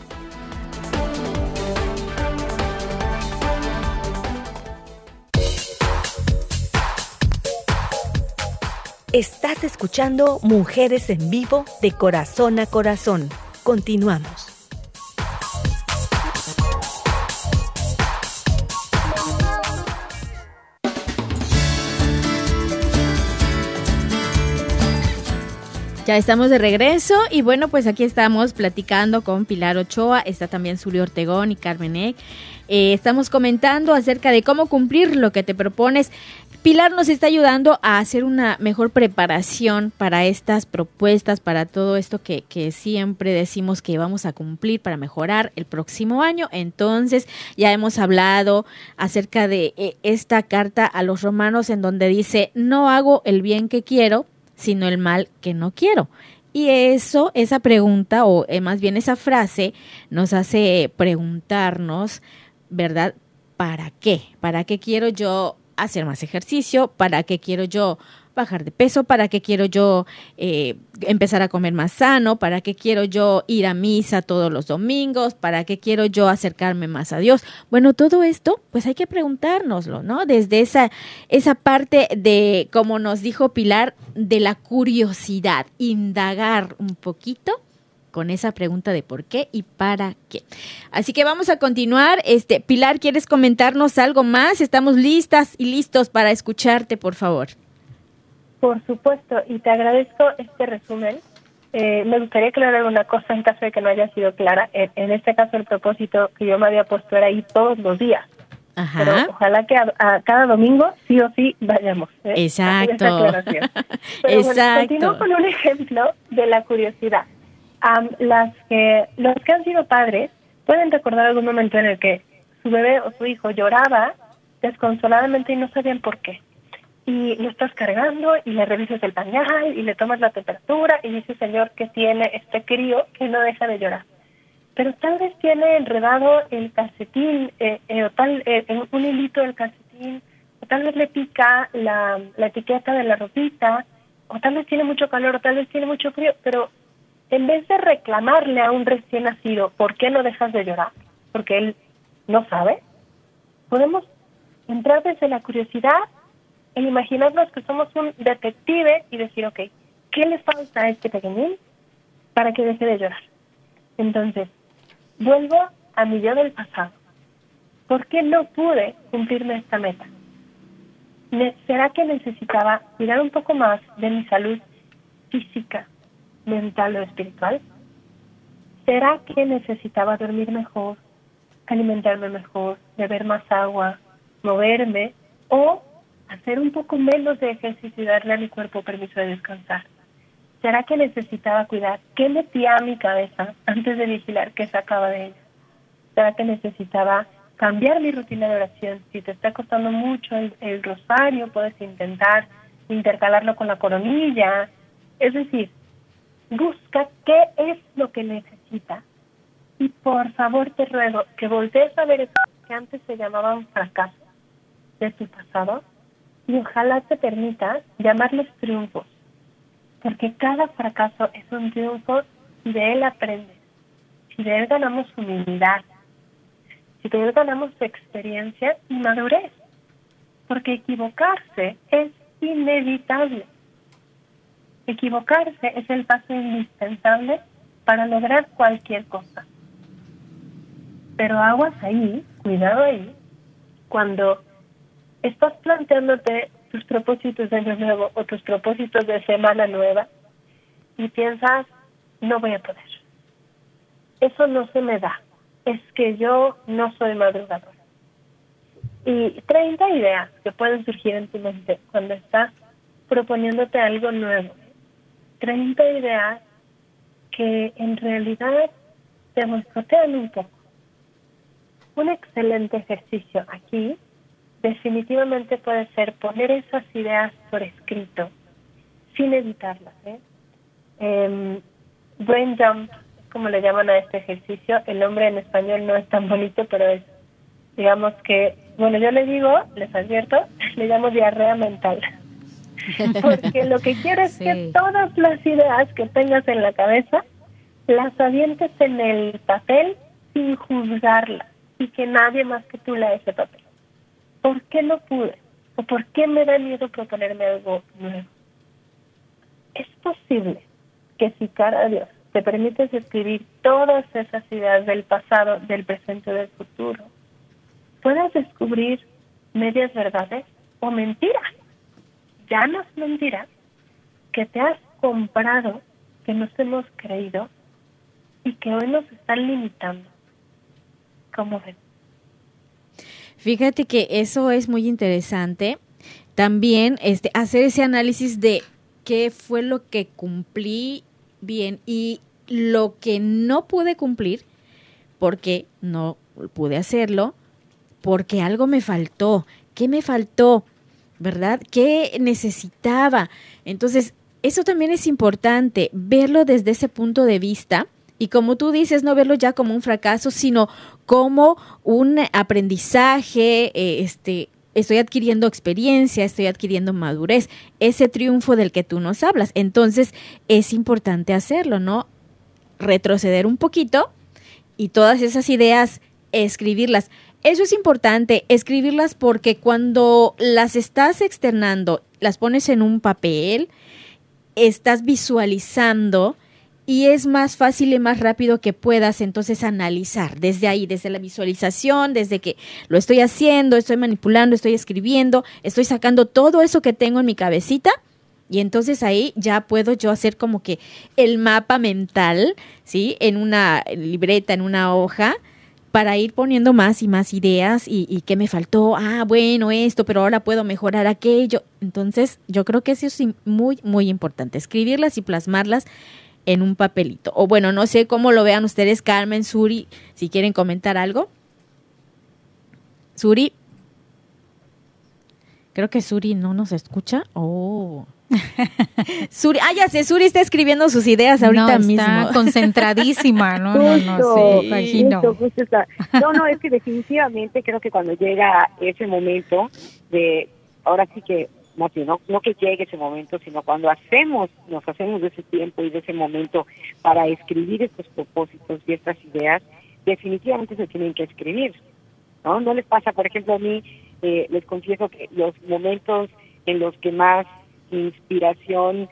Estás 9.15 9.65
escuchando 9.65 10.39
Mujeres 10.43 11.09
en 11.09 11.31
Vivo 11.31 11.65
de 11.81 11.93
Corazón 11.93 12.59
a 12.59 12.67
Corazón. 12.67 13.31
Continuamos. 13.63 14.59
Ya 26.07 26.17
estamos 26.17 26.51
de 26.51 26.57
regreso 26.59 27.15
y 27.31 27.41
bueno, 27.41 27.69
pues 27.69 27.87
aquí 27.87 28.05
estamos 28.05 28.55
platicando 28.55 29.21
con 29.21 29.45
Pilar 29.45 29.77
Ochoa, 29.79 30.21
está 30.21 30.49
también 30.49 30.77
Zulio 30.77 31.03
Ortegón 31.03 31.53
y 31.53 31.57
Carmen 31.57 31.97
Eck. 31.97 32.17
Eh, 32.69 32.93
estamos 32.93 33.31
comentando 33.31 33.95
acerca 33.95 34.31
de 34.31 34.43
cómo 34.43 34.67
cumplir 34.67 35.17
lo 35.17 35.33
que 35.33 35.43
te 35.43 35.55
propones. 35.55 36.11
Pilar 36.69 36.93
nos 36.93 37.09
está 37.09 37.29
ayudando 37.29 37.79
a 37.81 37.99
hacer 37.99 38.25
una 38.25 38.59
mejor 38.61 38.91
preparación 38.91 39.91
para 39.97 40.27
estas 40.27 40.67
propuestas, 40.67 41.41
para 41.41 41.65
todo 41.65 41.97
esto 41.97 42.23
que, 42.23 42.43
que, 42.43 42.73
siempre 42.73 43.33
decimos 43.33 43.81
que 43.81 43.97
vamos 43.97 44.27
a 44.27 44.35
cumplir 44.35 44.79
para 44.79 44.99
mejorar 44.99 45.51
el 45.57 45.65
próximo 45.65 46.23
año. 46.23 46.47
Entonces, 46.53 47.27
ya 47.57 47.73
hemos 47.73 47.99
hablado 47.99 48.67
acerca 48.99 49.49
de 49.49 49.73
eh, 49.79 49.97
esta 50.03 50.43
carta 50.43 50.85
a 50.85 51.03
los 51.03 51.23
romanos 51.23 51.71
en 51.71 51.81
donde 51.81 52.07
dice, 52.09 52.51
no 52.53 52.91
hago 52.91 53.23
el 53.25 53.41
bien 53.41 53.71
que 53.71 53.83
quiero, 53.83 54.27
sino 54.55 54.89
el 54.89 54.99
mal 54.99 55.31
que 55.41 55.55
no 55.55 55.71
quiero. 55.71 56.11
Y 56.53 56.69
eso, 56.69 57.31
esa 57.33 57.61
pregunta, 57.61 58.27
o 58.27 58.45
eh, 58.47 58.61
más 58.61 58.83
bien 58.83 58.99
esa 58.99 59.17
frase, 59.17 59.73
nos 60.11 60.35
hace 60.35 60.93
preguntarnos, 60.95 62.21
¿verdad? 62.69 63.15
¿Para 63.57 63.91
qué? 63.91 64.21
¿Para 64.41 64.65
qué 64.65 64.79
quiero 64.79 65.09
yo 65.09 65.57
hacer 65.83 66.05
más 66.05 66.23
ejercicio, 66.23 66.89
para 66.97 67.23
qué 67.23 67.39
quiero 67.39 67.65
yo 67.65 67.99
bajar 68.39 68.65
de 68.65 68.71
peso, 68.71 69.03
para 69.05 69.29
qué 69.29 69.43
quiero 69.43 69.65
yo 69.65 70.07
eh, 70.37 70.77
empezar 71.01 71.43
a 71.43 71.49
comer 71.49 71.73
más 71.73 71.93
sano, 71.93 72.39
para 72.39 72.61
qué 72.61 72.75
quiero 72.75 73.03
yo 73.05 73.45
ir 73.49 73.67
a 73.67 73.75
misa 73.75 74.23
todos 74.23 74.53
los 74.53 74.67
domingos, 74.69 75.35
para 75.35 75.65
qué 75.65 75.81
quiero 75.81 76.07
yo 76.07 76.29
acercarme 76.29 76.87
más 76.87 77.13
a 77.13 77.19
Dios. 77.19 77.43
Bueno, 77.71 77.95
todo 77.95 78.23
esto, 78.23 78.61
pues 78.71 78.87
hay 78.87 78.95
que 78.95 79.09
preguntárnoslo, 79.09 80.03
¿no? 80.05 80.25
Desde 80.25 80.61
esa, 80.61 80.91
esa 81.29 81.57
parte 81.57 82.09
de, 82.17 82.69
como 82.73 82.99
nos 82.99 83.23
dijo 83.23 83.51
Pilar, 83.51 83.95
de 84.15 84.41
la 84.41 84.55
curiosidad, 84.55 85.67
indagar 85.79 86.77
un 86.79 86.95
poquito 86.95 87.61
con 88.11 88.31
esa 88.31 88.53
pregunta 88.53 88.93
de 88.93 89.03
por 89.03 89.25
qué 89.25 89.49
y 89.53 89.63
para 89.63 90.15
qué. 90.29 90.43
Así 90.91 91.13
que 91.13 91.25
vamos 91.25 91.49
a 91.49 91.59
continuar. 91.59 92.19
Este, 92.25 92.61
Pilar, 92.61 93.01
¿quieres 93.01 93.27
comentarnos 93.27 93.99
algo 93.99 94.25
más? 94.25 94.61
Estamos 94.61 94.97
listas 94.97 95.55
y 95.59 95.67
listos 95.67 96.11
para 96.11 96.31
escucharte, 96.31 96.97
por 96.97 97.15
favor. 97.15 97.49
Por 98.61 98.85
supuesto, 98.87 99.37
y 99.49 99.61
te 99.61 99.71
agradezco 99.71 100.25
este 100.37 100.67
resumen. 100.67 101.19
Eh, 101.73 102.05
me 102.05 102.19
gustaría 102.19 102.49
aclarar 102.49 102.85
una 102.85 103.05
cosa 103.05 103.35
en 103.35 103.43
caso 103.43 103.65
de 103.65 103.71
que 103.71 103.81
no 103.81 103.89
haya 103.89 104.09
sido 104.15 104.35
clara. 104.35 104.69
En, 104.73 105.13
este 105.13 105.35
caso, 105.35 105.57
el 105.57 105.65
propósito 105.65 106.31
que 106.37 106.47
yo 106.47 106.59
me 106.59 106.67
había 106.67 106.85
puesto 106.85 107.17
era 107.17 107.31
ir 107.31 107.45
todos 107.45 107.79
los 107.79 107.99
días. 107.99 108.25
pero 108.97 109.13
ojalá 109.29 109.67
que 109.67 109.77
a, 109.77 110.23
cada 110.23 110.47
domingo 110.47 110.91
sí 111.07 111.21
o 111.21 111.31
sí 111.37 111.57
vayamos. 111.61 112.09
¿eh? 112.25 112.35
Exacto. 112.37 113.27
Pero 114.23 114.41
Exacto. 114.41 114.89
continúo 114.89 115.19
con 115.19 115.33
un 115.33 115.45
ejemplo 115.45 116.15
de 116.31 116.47
la 116.47 116.65
curiosidad. 116.65 117.25
Las 118.19 118.55
que, 118.69 119.07
los 119.17 119.35
que 119.45 119.53
han 119.53 119.65
sido 119.65 119.87
padres 119.87 120.31
pueden 120.67 120.91
recordar 120.91 121.27
algún 121.27 121.45
momento 121.45 121.79
en 121.79 121.87
el 121.87 121.99
que 121.99 122.23
su 122.63 122.71
bebé 122.71 123.01
o 123.01 123.13
su 123.13 123.27
hijo 123.27 123.51
lloraba 123.51 124.15
desconsoladamente 124.61 125.53
y 125.53 125.57
no 125.57 125.69
sabían 125.71 126.01
por 126.01 126.19
qué. 126.19 126.43
Y 127.07 127.37
lo 127.37 127.49
estás 127.49 127.73
cargando 127.73 128.35
y 128.45 128.51
le 128.51 128.67
revisas 128.67 129.03
el 129.03 129.15
pañal 129.15 129.77
y 129.77 129.83
le 129.83 129.95
tomas 129.95 130.21
la 130.21 130.31
temperatura 130.31 131.01
y 131.03 131.11
dice, 131.11 131.35
Señor, 131.37 131.71
que 131.71 131.87
tiene 131.87 132.31
este 132.35 132.65
crío 132.65 133.07
que 133.15 133.29
no 133.29 133.41
deja 133.41 133.67
de 133.67 133.79
llorar 133.79 134.05
pero 134.79 134.95
tal 134.95 135.19
vez 135.19 135.37
tiene 135.41 135.77
enredado 135.77 136.43
el 136.51 136.73
calcetín 136.73 137.51
eh, 137.59 137.81
eh, 137.89 138.05
o 138.05 138.11
tal 138.11 138.45
eh, 138.47 138.65
un 138.93 139.05
hilito 139.05 139.41
del 139.41 139.57
calcetín 139.57 140.23
o 140.63 140.67
tal 140.67 140.85
vez 140.85 140.95
le 140.95 141.09
pica 141.09 141.69
la, 141.73 142.21
la 142.37 142.47
etiqueta 142.47 142.93
de 142.93 143.03
la 143.03 143.17
ropita 143.17 143.85
o 144.29 144.39
tal 144.39 144.55
vez 144.55 144.69
tiene 144.69 144.85
mucho 144.85 145.09
calor 145.09 145.35
o 145.35 145.41
tal 145.41 145.57
vez 145.57 145.69
tiene 145.71 145.85
mucho 145.85 146.13
frío 146.13 146.33
pero 146.45 146.71
en 147.31 147.47
vez 147.47 147.67
de 147.69 147.79
reclamarle 147.79 148.61
a 148.61 148.71
un 148.71 148.87
recién 148.87 149.25
nacido 149.25 149.71
por 149.77 149.95
qué 149.97 150.11
no 150.11 150.23
dejas 150.23 150.53
de 150.53 150.65
llorar 150.65 150.93
porque 151.33 151.59
él 151.59 151.77
no 152.27 152.47
sabe 152.49 152.83
podemos 153.69 154.05
entrar 154.67 155.03
desde 155.03 155.29
la 155.29 155.41
curiosidad 155.41 156.01
e 156.75 156.83
imaginarnos 156.83 157.51
que 157.53 157.63
somos 157.63 157.89
un 157.97 158.13
detective 158.19 159.05
y 159.11 159.17
decir 159.17 159.47
ok 159.47 159.61
¿qué 160.11 160.27
le 160.27 160.39
falta 160.39 160.83
a 160.83 160.89
este 160.89 161.11
pequeñín 161.11 161.57
para 162.35 162.53
que 162.53 162.65
deje 162.65 162.85
de 162.85 162.99
llorar? 162.99 163.23
Entonces, 163.97 164.49
Vuelvo 165.19 165.59
a 165.97 166.05
mi 166.05 166.21
yo 166.21 166.35
del 166.35 166.53
pasado. 166.53 166.93
¿Por 167.89 168.07
qué 168.07 168.23
no 168.23 168.45
pude 168.45 168.95
cumplirme 169.11 169.57
esta 169.57 169.79
meta? 169.79 170.07
¿Será 171.67 171.91
que 171.91 172.05
necesitaba 172.05 172.83
cuidar 172.97 173.21
un 173.21 173.31
poco 173.31 173.53
más 173.53 173.81
de 173.97 174.11
mi 174.11 174.25
salud 174.27 174.59
física, 175.31 175.87
mental 176.49 176.97
o 176.97 177.03
espiritual? 177.03 177.61
¿Será 178.85 179.21
que 179.27 179.45
necesitaba 179.45 180.17
dormir 180.17 180.51
mejor, 180.51 180.97
alimentarme 181.67 182.29
mejor, 182.29 182.79
beber 182.97 183.25
más 183.25 183.43
agua, 183.51 183.99
moverme 184.43 185.13
o 185.49 185.83
hacer 186.29 186.59
un 186.59 186.71
poco 186.71 186.97
menos 186.97 187.39
de 187.41 187.51
ejercicio 187.51 188.03
y 188.03 188.07
darle 188.07 188.35
a 188.35 188.39
mi 188.39 188.49
cuerpo 188.49 188.83
permiso 188.83 189.21
de 189.21 189.29
descansar? 189.29 189.85
¿Será 190.63 190.83
que 190.83 190.97
necesitaba 190.97 191.67
cuidar 191.67 192.01
qué 192.17 192.29
metía 192.29 192.77
a 192.77 192.83
mi 192.83 192.97
cabeza 192.97 193.55
antes 193.67 193.97
de 193.97 194.07
vigilar 194.07 194.53
qué 194.53 194.67
sacaba 194.67 195.09
de 195.09 195.27
ella? 195.27 195.37
¿Será 196.15 196.35
que 196.35 196.45
necesitaba 196.45 197.27
cambiar 197.57 198.01
mi 198.01 198.11
rutina 198.11 198.49
de 198.49 198.57
oración? 198.57 199.01
Si 199.13 199.23
te 199.23 199.31
está 199.31 199.53
costando 199.53 199.93
mucho 199.93 200.35
el, 200.61 200.83
rosario, 200.83 201.49
puedes 201.53 201.81
intentar 201.81 202.49
intercalarlo 202.89 203.55
con 203.55 203.69
la 203.69 203.77
coronilla. 203.77 204.69
Es 205.21 205.35
decir, 205.35 205.71
busca 206.51 207.09
qué 207.25 207.45
es 207.57 207.79
lo 207.97 208.11
que 208.13 208.25
necesita. 208.25 209.03
Y 209.79 209.89
por 209.89 210.33
favor 210.33 210.71
te 210.71 210.87
ruego 210.87 211.25
que 211.37 211.49
voltees 211.49 211.97
a 211.99 212.05
ver 212.05 212.23
eso 212.23 212.33
que 212.67 212.75
antes 212.75 213.01
se 213.07 213.17
llamaban 213.17 213.67
fracasos 213.69 214.19
de 215.01 215.11
tu 215.13 215.27
pasado 215.29 215.83
y 216.47 216.57
ojalá 216.57 217.01
te 217.03 217.17
permita 217.17 217.81
llamarles 217.99 218.49
triunfos 218.61 219.07
porque 220.03 220.33
cada 220.35 220.69
fracaso 220.69 221.31
es 221.35 221.45
un 221.51 221.71
triunfo 221.71 222.23
si 222.63 222.73
de 222.73 222.93
él 222.93 223.03
aprendes, 223.03 223.57
si 224.35 224.43
de 224.43 224.59
él 224.59 224.67
ganamos 224.67 225.07
humildad, 225.17 225.83
si 227.03 227.09
de 227.09 227.25
él 227.25 227.33
ganamos 227.33 227.71
experiencia 227.81 228.77
y 228.89 228.95
madurez, 228.95 229.53
porque 230.47 230.75
equivocarse 230.75 231.77
es 231.91 232.13
inevitable. 232.41 233.47
Equivocarse 234.89 235.73
es 235.77 235.91
el 235.91 236.07
paso 236.07 236.33
indispensable 236.33 237.43
para 237.85 238.07
lograr 238.07 238.49
cualquier 238.57 239.05
cosa. 239.05 239.45
Pero 241.19 241.39
aguas 241.39 241.75
ahí, 241.83 242.25
cuidado 242.43 242.85
ahí, 242.85 243.15
cuando 243.91 244.43
estás 245.23 245.53
planteándote 245.59 246.51
tus 246.71 246.83
propósitos 246.85 247.51
de 247.51 247.57
año 247.57 247.77
nuevo 247.77 248.11
o 248.15 248.25
tus 248.25 248.41
propósitos 248.41 249.07
de 249.07 249.23
semana 249.27 249.67
nueva 249.67 250.09
y 250.97 251.07
piensas, 251.09 251.67
no 252.23 252.41
voy 252.41 252.55
a 252.55 252.61
poder. 252.61 252.83
Eso 254.21 254.47
no 254.47 254.69
se 254.69 254.81
me 254.81 254.99
da. 254.99 255.21
Es 255.67 255.83
que 255.95 256.17
yo 256.17 256.57
no 256.67 256.95
soy 256.95 257.15
madrugadora. 257.15 257.77
Y 259.05 259.33
30 259.43 259.91
ideas 259.91 260.31
que 260.43 260.53
pueden 260.53 260.83
surgir 260.87 261.15
en 261.15 261.29
tu 261.29 261.39
mente 261.39 261.79
cuando 261.93 262.15
estás 262.15 262.55
proponiéndote 263.07 263.79
algo 263.79 264.11
nuevo. 264.13 264.55
30 265.39 265.91
ideas 265.99 266.41
que 267.31 267.73
en 267.77 267.97
realidad 267.97 268.71
te 269.35 269.47
boicotean 269.47 270.15
un 270.15 270.31
poco. 270.31 270.51
Un 271.95 272.09
excelente 272.09 272.79
ejercicio 272.79 273.45
aquí 273.49 273.97
definitivamente 274.63 275.59
puede 275.59 275.87
ser 275.95 276.15
poner 276.15 276.51
esas 276.51 276.85
ideas 276.95 277.33
por 277.51 277.63
escrito, 277.63 278.31
sin 279.17 279.33
editarlas. 279.33 279.95
¿eh? 280.05 280.19
Em, 280.99 281.61
brain 282.19 282.57
jump, 282.57 282.91
como 283.33 283.49
le 283.49 283.61
llaman 283.61 283.91
a 283.91 283.99
este 283.99 284.19
ejercicio, 284.19 284.81
el 284.87 284.99
nombre 284.99 285.29
en 285.29 285.39
español 285.39 285.87
no 285.87 285.97
es 285.97 286.09
tan 286.09 286.29
bonito, 286.29 286.65
pero 286.65 286.87
es, 286.87 287.03
digamos 287.77 288.15
que, 288.25 288.57
bueno, 288.79 288.99
yo 288.99 289.11
le 289.11 289.27
digo, 289.27 289.53
les 289.77 289.95
advierto, 289.95 290.47
le 290.77 290.87
llamo 290.87 291.11
diarrea 291.11 291.55
mental. 291.55 292.01
Porque 293.23 293.65
lo 293.65 293.79
que 293.81 293.95
quiero 294.01 294.23
es 294.23 294.39
que 294.39 294.71
todas 294.73 295.17
las 295.17 295.45
ideas 295.45 295.93
que 295.95 296.07
tengas 296.07 296.47
en 296.49 296.63
la 296.63 296.73
cabeza 296.73 297.25
las 297.87 298.19
avientes 298.21 298.71
en 298.81 299.01
el 299.01 299.39
papel 299.41 299.97
sin 300.35 300.57
juzgarlas 300.57 301.49
y 301.79 301.89
que 301.89 302.07
nadie 302.07 302.45
más 302.45 302.65
que 302.67 302.79
tú 302.79 302.95
lea 302.95 303.15
ese 303.15 303.33
papel. 303.33 303.63
¿por 304.49 304.63
qué 304.63 304.83
no 304.83 304.99
pude? 305.01 305.37
¿O 305.77 305.83
por 305.83 306.05
qué 306.07 306.27
me 306.27 306.45
da 306.45 306.59
miedo 306.59 306.89
proponerme 306.89 307.45
algo 307.45 307.83
nuevo? 307.99 308.27
Es 309.75 309.87
posible 310.03 310.63
que 311.19 311.31
si 311.39 311.49
cara 311.49 311.81
a 311.81 311.89
Dios 311.89 312.09
te 312.33 312.43
permites 312.43 312.93
escribir 312.93 313.45
todas 313.63 314.05
esas 314.15 314.45
ideas 314.51 314.87
del 314.87 315.05
pasado, 315.05 315.61
del 315.61 315.85
presente, 315.85 316.33
del 316.33 316.49
futuro, 316.49 317.05
puedas 318.03 318.33
descubrir 318.33 319.01
medias 319.55 319.93
verdades 319.95 320.45
o 320.81 320.91
mentiras, 320.91 321.53
ya 322.51 322.67
no 322.67 322.81
es 322.81 322.97
mentira, 322.97 323.47
que 324.33 324.47
te 324.47 324.61
has 324.61 324.79
comprado, 325.01 325.81
que 326.25 326.35
nos 326.35 326.51
hemos 326.59 326.85
creído 326.97 327.49
y 328.45 328.55
que 328.55 328.71
hoy 328.71 328.89
nos 328.89 329.11
están 329.13 329.47
limitando. 329.47 330.09
¿Cómo 331.35 331.61
ven? 331.65 331.77
Fíjate 333.37 333.85
que 333.85 334.09
eso 334.11 334.51
es 334.51 334.69
muy 334.69 334.89
interesante. 334.89 335.79
También 336.35 336.99
este, 337.03 337.31
hacer 337.35 337.65
ese 337.65 337.83
análisis 337.83 338.41
de 338.41 338.63
qué 339.05 339.31
fue 339.31 339.63
lo 339.63 339.89
que 339.89 340.07
cumplí 340.07 341.05
bien 341.41 341.81
y 341.87 342.21
lo 342.49 342.97
que 343.01 343.21
no 343.21 343.67
pude 343.67 343.97
cumplir, 343.97 344.43
porque 345.19 345.67
no 345.81 346.17
pude 346.53 346.77
hacerlo, 346.77 347.35
porque 348.01 348.43
algo 348.43 348.67
me 348.67 348.81
faltó. 348.81 349.47
¿Qué 349.75 349.89
me 349.89 350.03
faltó? 350.03 350.65
¿Verdad? 351.19 351.61
¿Qué 351.71 352.17
necesitaba? 352.21 353.31
Entonces, 353.65 354.15
eso 354.43 354.63
también 354.63 354.93
es 354.93 355.07
importante, 355.07 355.91
verlo 355.93 356.45
desde 356.45 356.71
ese 356.71 356.89
punto 356.89 357.25
de 357.25 357.39
vista 357.39 357.89
y 358.19 358.29
como 358.29 358.57
tú 358.57 358.73
dices, 358.73 359.03
no 359.05 359.15
verlo 359.15 359.35
ya 359.35 359.53
como 359.53 359.75
un 359.75 359.83
fracaso, 359.83 360.31
sino 360.31 360.69
como 361.07 361.57
un 361.85 362.19
aprendizaje, 362.33 363.71
eh, 363.75 364.03
este, 364.03 364.49
estoy 364.75 364.99
adquiriendo 364.99 365.47
experiencia, 365.47 366.25
estoy 366.25 366.47
adquiriendo 366.47 366.93
madurez, 366.93 367.49
ese 367.79 368.09
triunfo 368.09 368.57
del 368.57 368.73
que 368.73 368.83
tú 368.83 368.99
nos 368.99 369.23
hablas. 369.23 369.53
Entonces, 369.55 370.15
es 370.49 370.73
importante 370.73 371.33
hacerlo, 371.33 371.79
¿no? 371.79 372.09
Retroceder 372.81 373.47
un 373.47 373.57
poquito 373.57 374.11
y 374.77 374.89
todas 374.89 375.23
esas 375.23 375.49
ideas, 375.49 376.01
escribirlas. 376.33 377.11
Eso 377.43 377.63
es 377.63 377.73
importante, 377.73 378.45
escribirlas 378.49 379.15
porque 379.15 379.57
cuando 379.57 380.35
las 380.39 380.77
estás 380.77 381.21
externando, 381.21 382.03
las 382.21 382.39
pones 382.39 382.69
en 382.69 382.83
un 382.83 383.01
papel, 383.01 383.69
estás 384.57 385.05
visualizando, 385.05 386.37
y 386.89 387.09
es 387.09 387.27
más 387.27 387.59
fácil 387.59 387.93
y 387.93 387.99
más 387.99 388.19
rápido 388.19 388.63
que 388.63 388.73
puedas 388.73 389.21
entonces 389.21 389.63
analizar 389.63 390.41
desde 390.41 390.69
ahí, 390.69 390.87
desde 390.87 391.11
la 391.11 391.19
visualización, 391.19 392.15
desde 392.15 392.39
que 392.39 392.57
lo 392.89 392.97
estoy 392.97 393.21
haciendo, 393.21 393.77
estoy 393.77 393.99
manipulando, 393.99 394.57
estoy 394.57 394.73
escribiendo, 394.73 395.45
estoy 395.63 395.85
sacando 395.85 396.25
todo 396.25 396.63
eso 396.63 396.81
que 396.81 396.95
tengo 396.95 397.21
en 397.21 397.27
mi 397.27 397.35
cabecita 397.35 397.91
y 398.49 398.61
entonces 398.61 399.03
ahí 399.03 399.35
ya 399.37 399.67
puedo 399.67 399.93
yo 399.93 400.11
hacer 400.11 400.39
como 400.39 400.63
que 400.63 400.79
el 401.19 401.37
mapa 401.37 401.79
mental, 401.79 402.55
¿sí? 402.85 403.19
En 403.21 403.37
una 403.37 403.85
libreta, 403.95 404.55
en 404.55 404.63
una 404.63 404.97
hoja, 404.97 405.37
para 405.93 406.17
ir 406.17 406.35
poniendo 406.35 406.73
más 406.73 407.03
y 407.03 407.09
más 407.09 407.33
ideas 407.33 407.89
y, 407.89 408.07
y 408.09 408.21
qué 408.21 408.37
me 408.37 408.49
faltó, 408.49 408.97
ah, 408.97 409.25
bueno, 409.27 409.71
esto, 409.71 410.05
pero 410.05 410.21
ahora 410.21 410.45
puedo 410.45 410.65
mejorar 410.65 411.07
aquello. 411.07 411.63
Entonces, 411.81 412.39
yo 412.47 412.65
creo 412.65 412.83
que 412.83 412.93
eso 412.93 413.07
es 413.07 413.23
muy, 413.45 413.79
muy 413.83 414.09
importante, 414.09 414.59
escribirlas 414.59 415.19
y 415.19 415.23
plasmarlas 415.23 415.87
en 416.47 416.63
un 416.63 416.77
papelito. 416.77 417.33
O 417.35 417.47
bueno, 417.47 417.73
no 417.73 417.87
sé 417.87 418.07
cómo 418.07 418.33
lo 418.33 418.43
vean 418.43 418.65
ustedes, 418.65 419.03
Carmen, 419.03 419.45
Suri, 419.45 419.87
si 420.15 420.29
quieren 420.29 420.53
comentar 420.53 420.97
algo. 420.97 421.29
Suri. 423.15 423.53
Creo 425.75 425.91
que 425.91 426.01
Suri 426.01 426.35
no 426.35 426.55
nos 426.55 426.73
escucha. 426.73 427.25
Oh. 427.35 428.07
Suri, 429.31 429.59
ah, 429.63 429.73
ya 429.75 429.89
sé, 429.89 430.05
Suri 430.05 430.25
está 430.25 430.41
escribiendo 430.41 430.89
sus 430.89 431.07
ideas 431.07 431.43
ahorita 431.43 431.79
no, 431.79 431.81
está 431.81 431.87
mismo. 431.87 432.29
concentradísima, 432.35 433.59
no, 433.59 433.75
no, 433.75 433.97
no, 433.97 434.35
sí, 434.35 434.67
imagino. 434.67 435.21
justo, 435.21 435.35
justo 435.45 435.63
está. 435.63 435.89
No, 436.21 436.33
no, 436.33 436.47
es 436.47 436.59
que 436.59 436.71
definitivamente 436.71 437.63
creo 437.63 437.81
que 437.81 437.91
cuando 437.91 438.13
llega 438.15 438.71
ese 438.81 439.07
momento 439.07 439.71
de, 440.11 440.49
ahora 440.85 441.07
sí 441.15 441.23
que, 441.23 441.49
no, 441.77 442.21
no 442.29 442.41
que 442.41 442.55
llegue 442.55 442.85
ese 442.85 442.97
momento, 442.97 443.39
sino 443.39 443.63
cuando 443.63 443.91
hacemos, 443.91 444.51
nos 444.69 444.87
hacemos 444.87 445.23
de 445.23 445.29
ese 445.29 445.43
tiempo 445.45 445.83
y 445.83 445.91
de 445.91 446.01
ese 446.01 446.13
momento 446.13 446.67
para 447.03 447.27
escribir 447.29 447.83
estos 447.83 448.07
propósitos 448.09 448.81
y 448.87 448.93
estas 448.93 449.17
ideas, 449.25 449.63
definitivamente 450.05 450.77
se 450.77 450.87
tienen 450.87 451.15
que 451.15 451.25
escribir. 451.25 451.75
¿No? 452.45 452.61
No 452.61 452.73
les 452.73 452.85
pasa, 452.85 453.13
por 453.13 453.27
ejemplo, 453.27 453.55
a 453.55 453.59
mí, 453.59 453.83
eh, 454.23 454.47
les 454.51 454.65
confieso 454.65 455.09
que 455.09 455.29
los 455.33 455.55
momentos 455.63 456.31
en 456.67 456.79
los 456.79 456.97
que 456.99 457.11
más 457.11 457.47
inspiración 457.97 459.09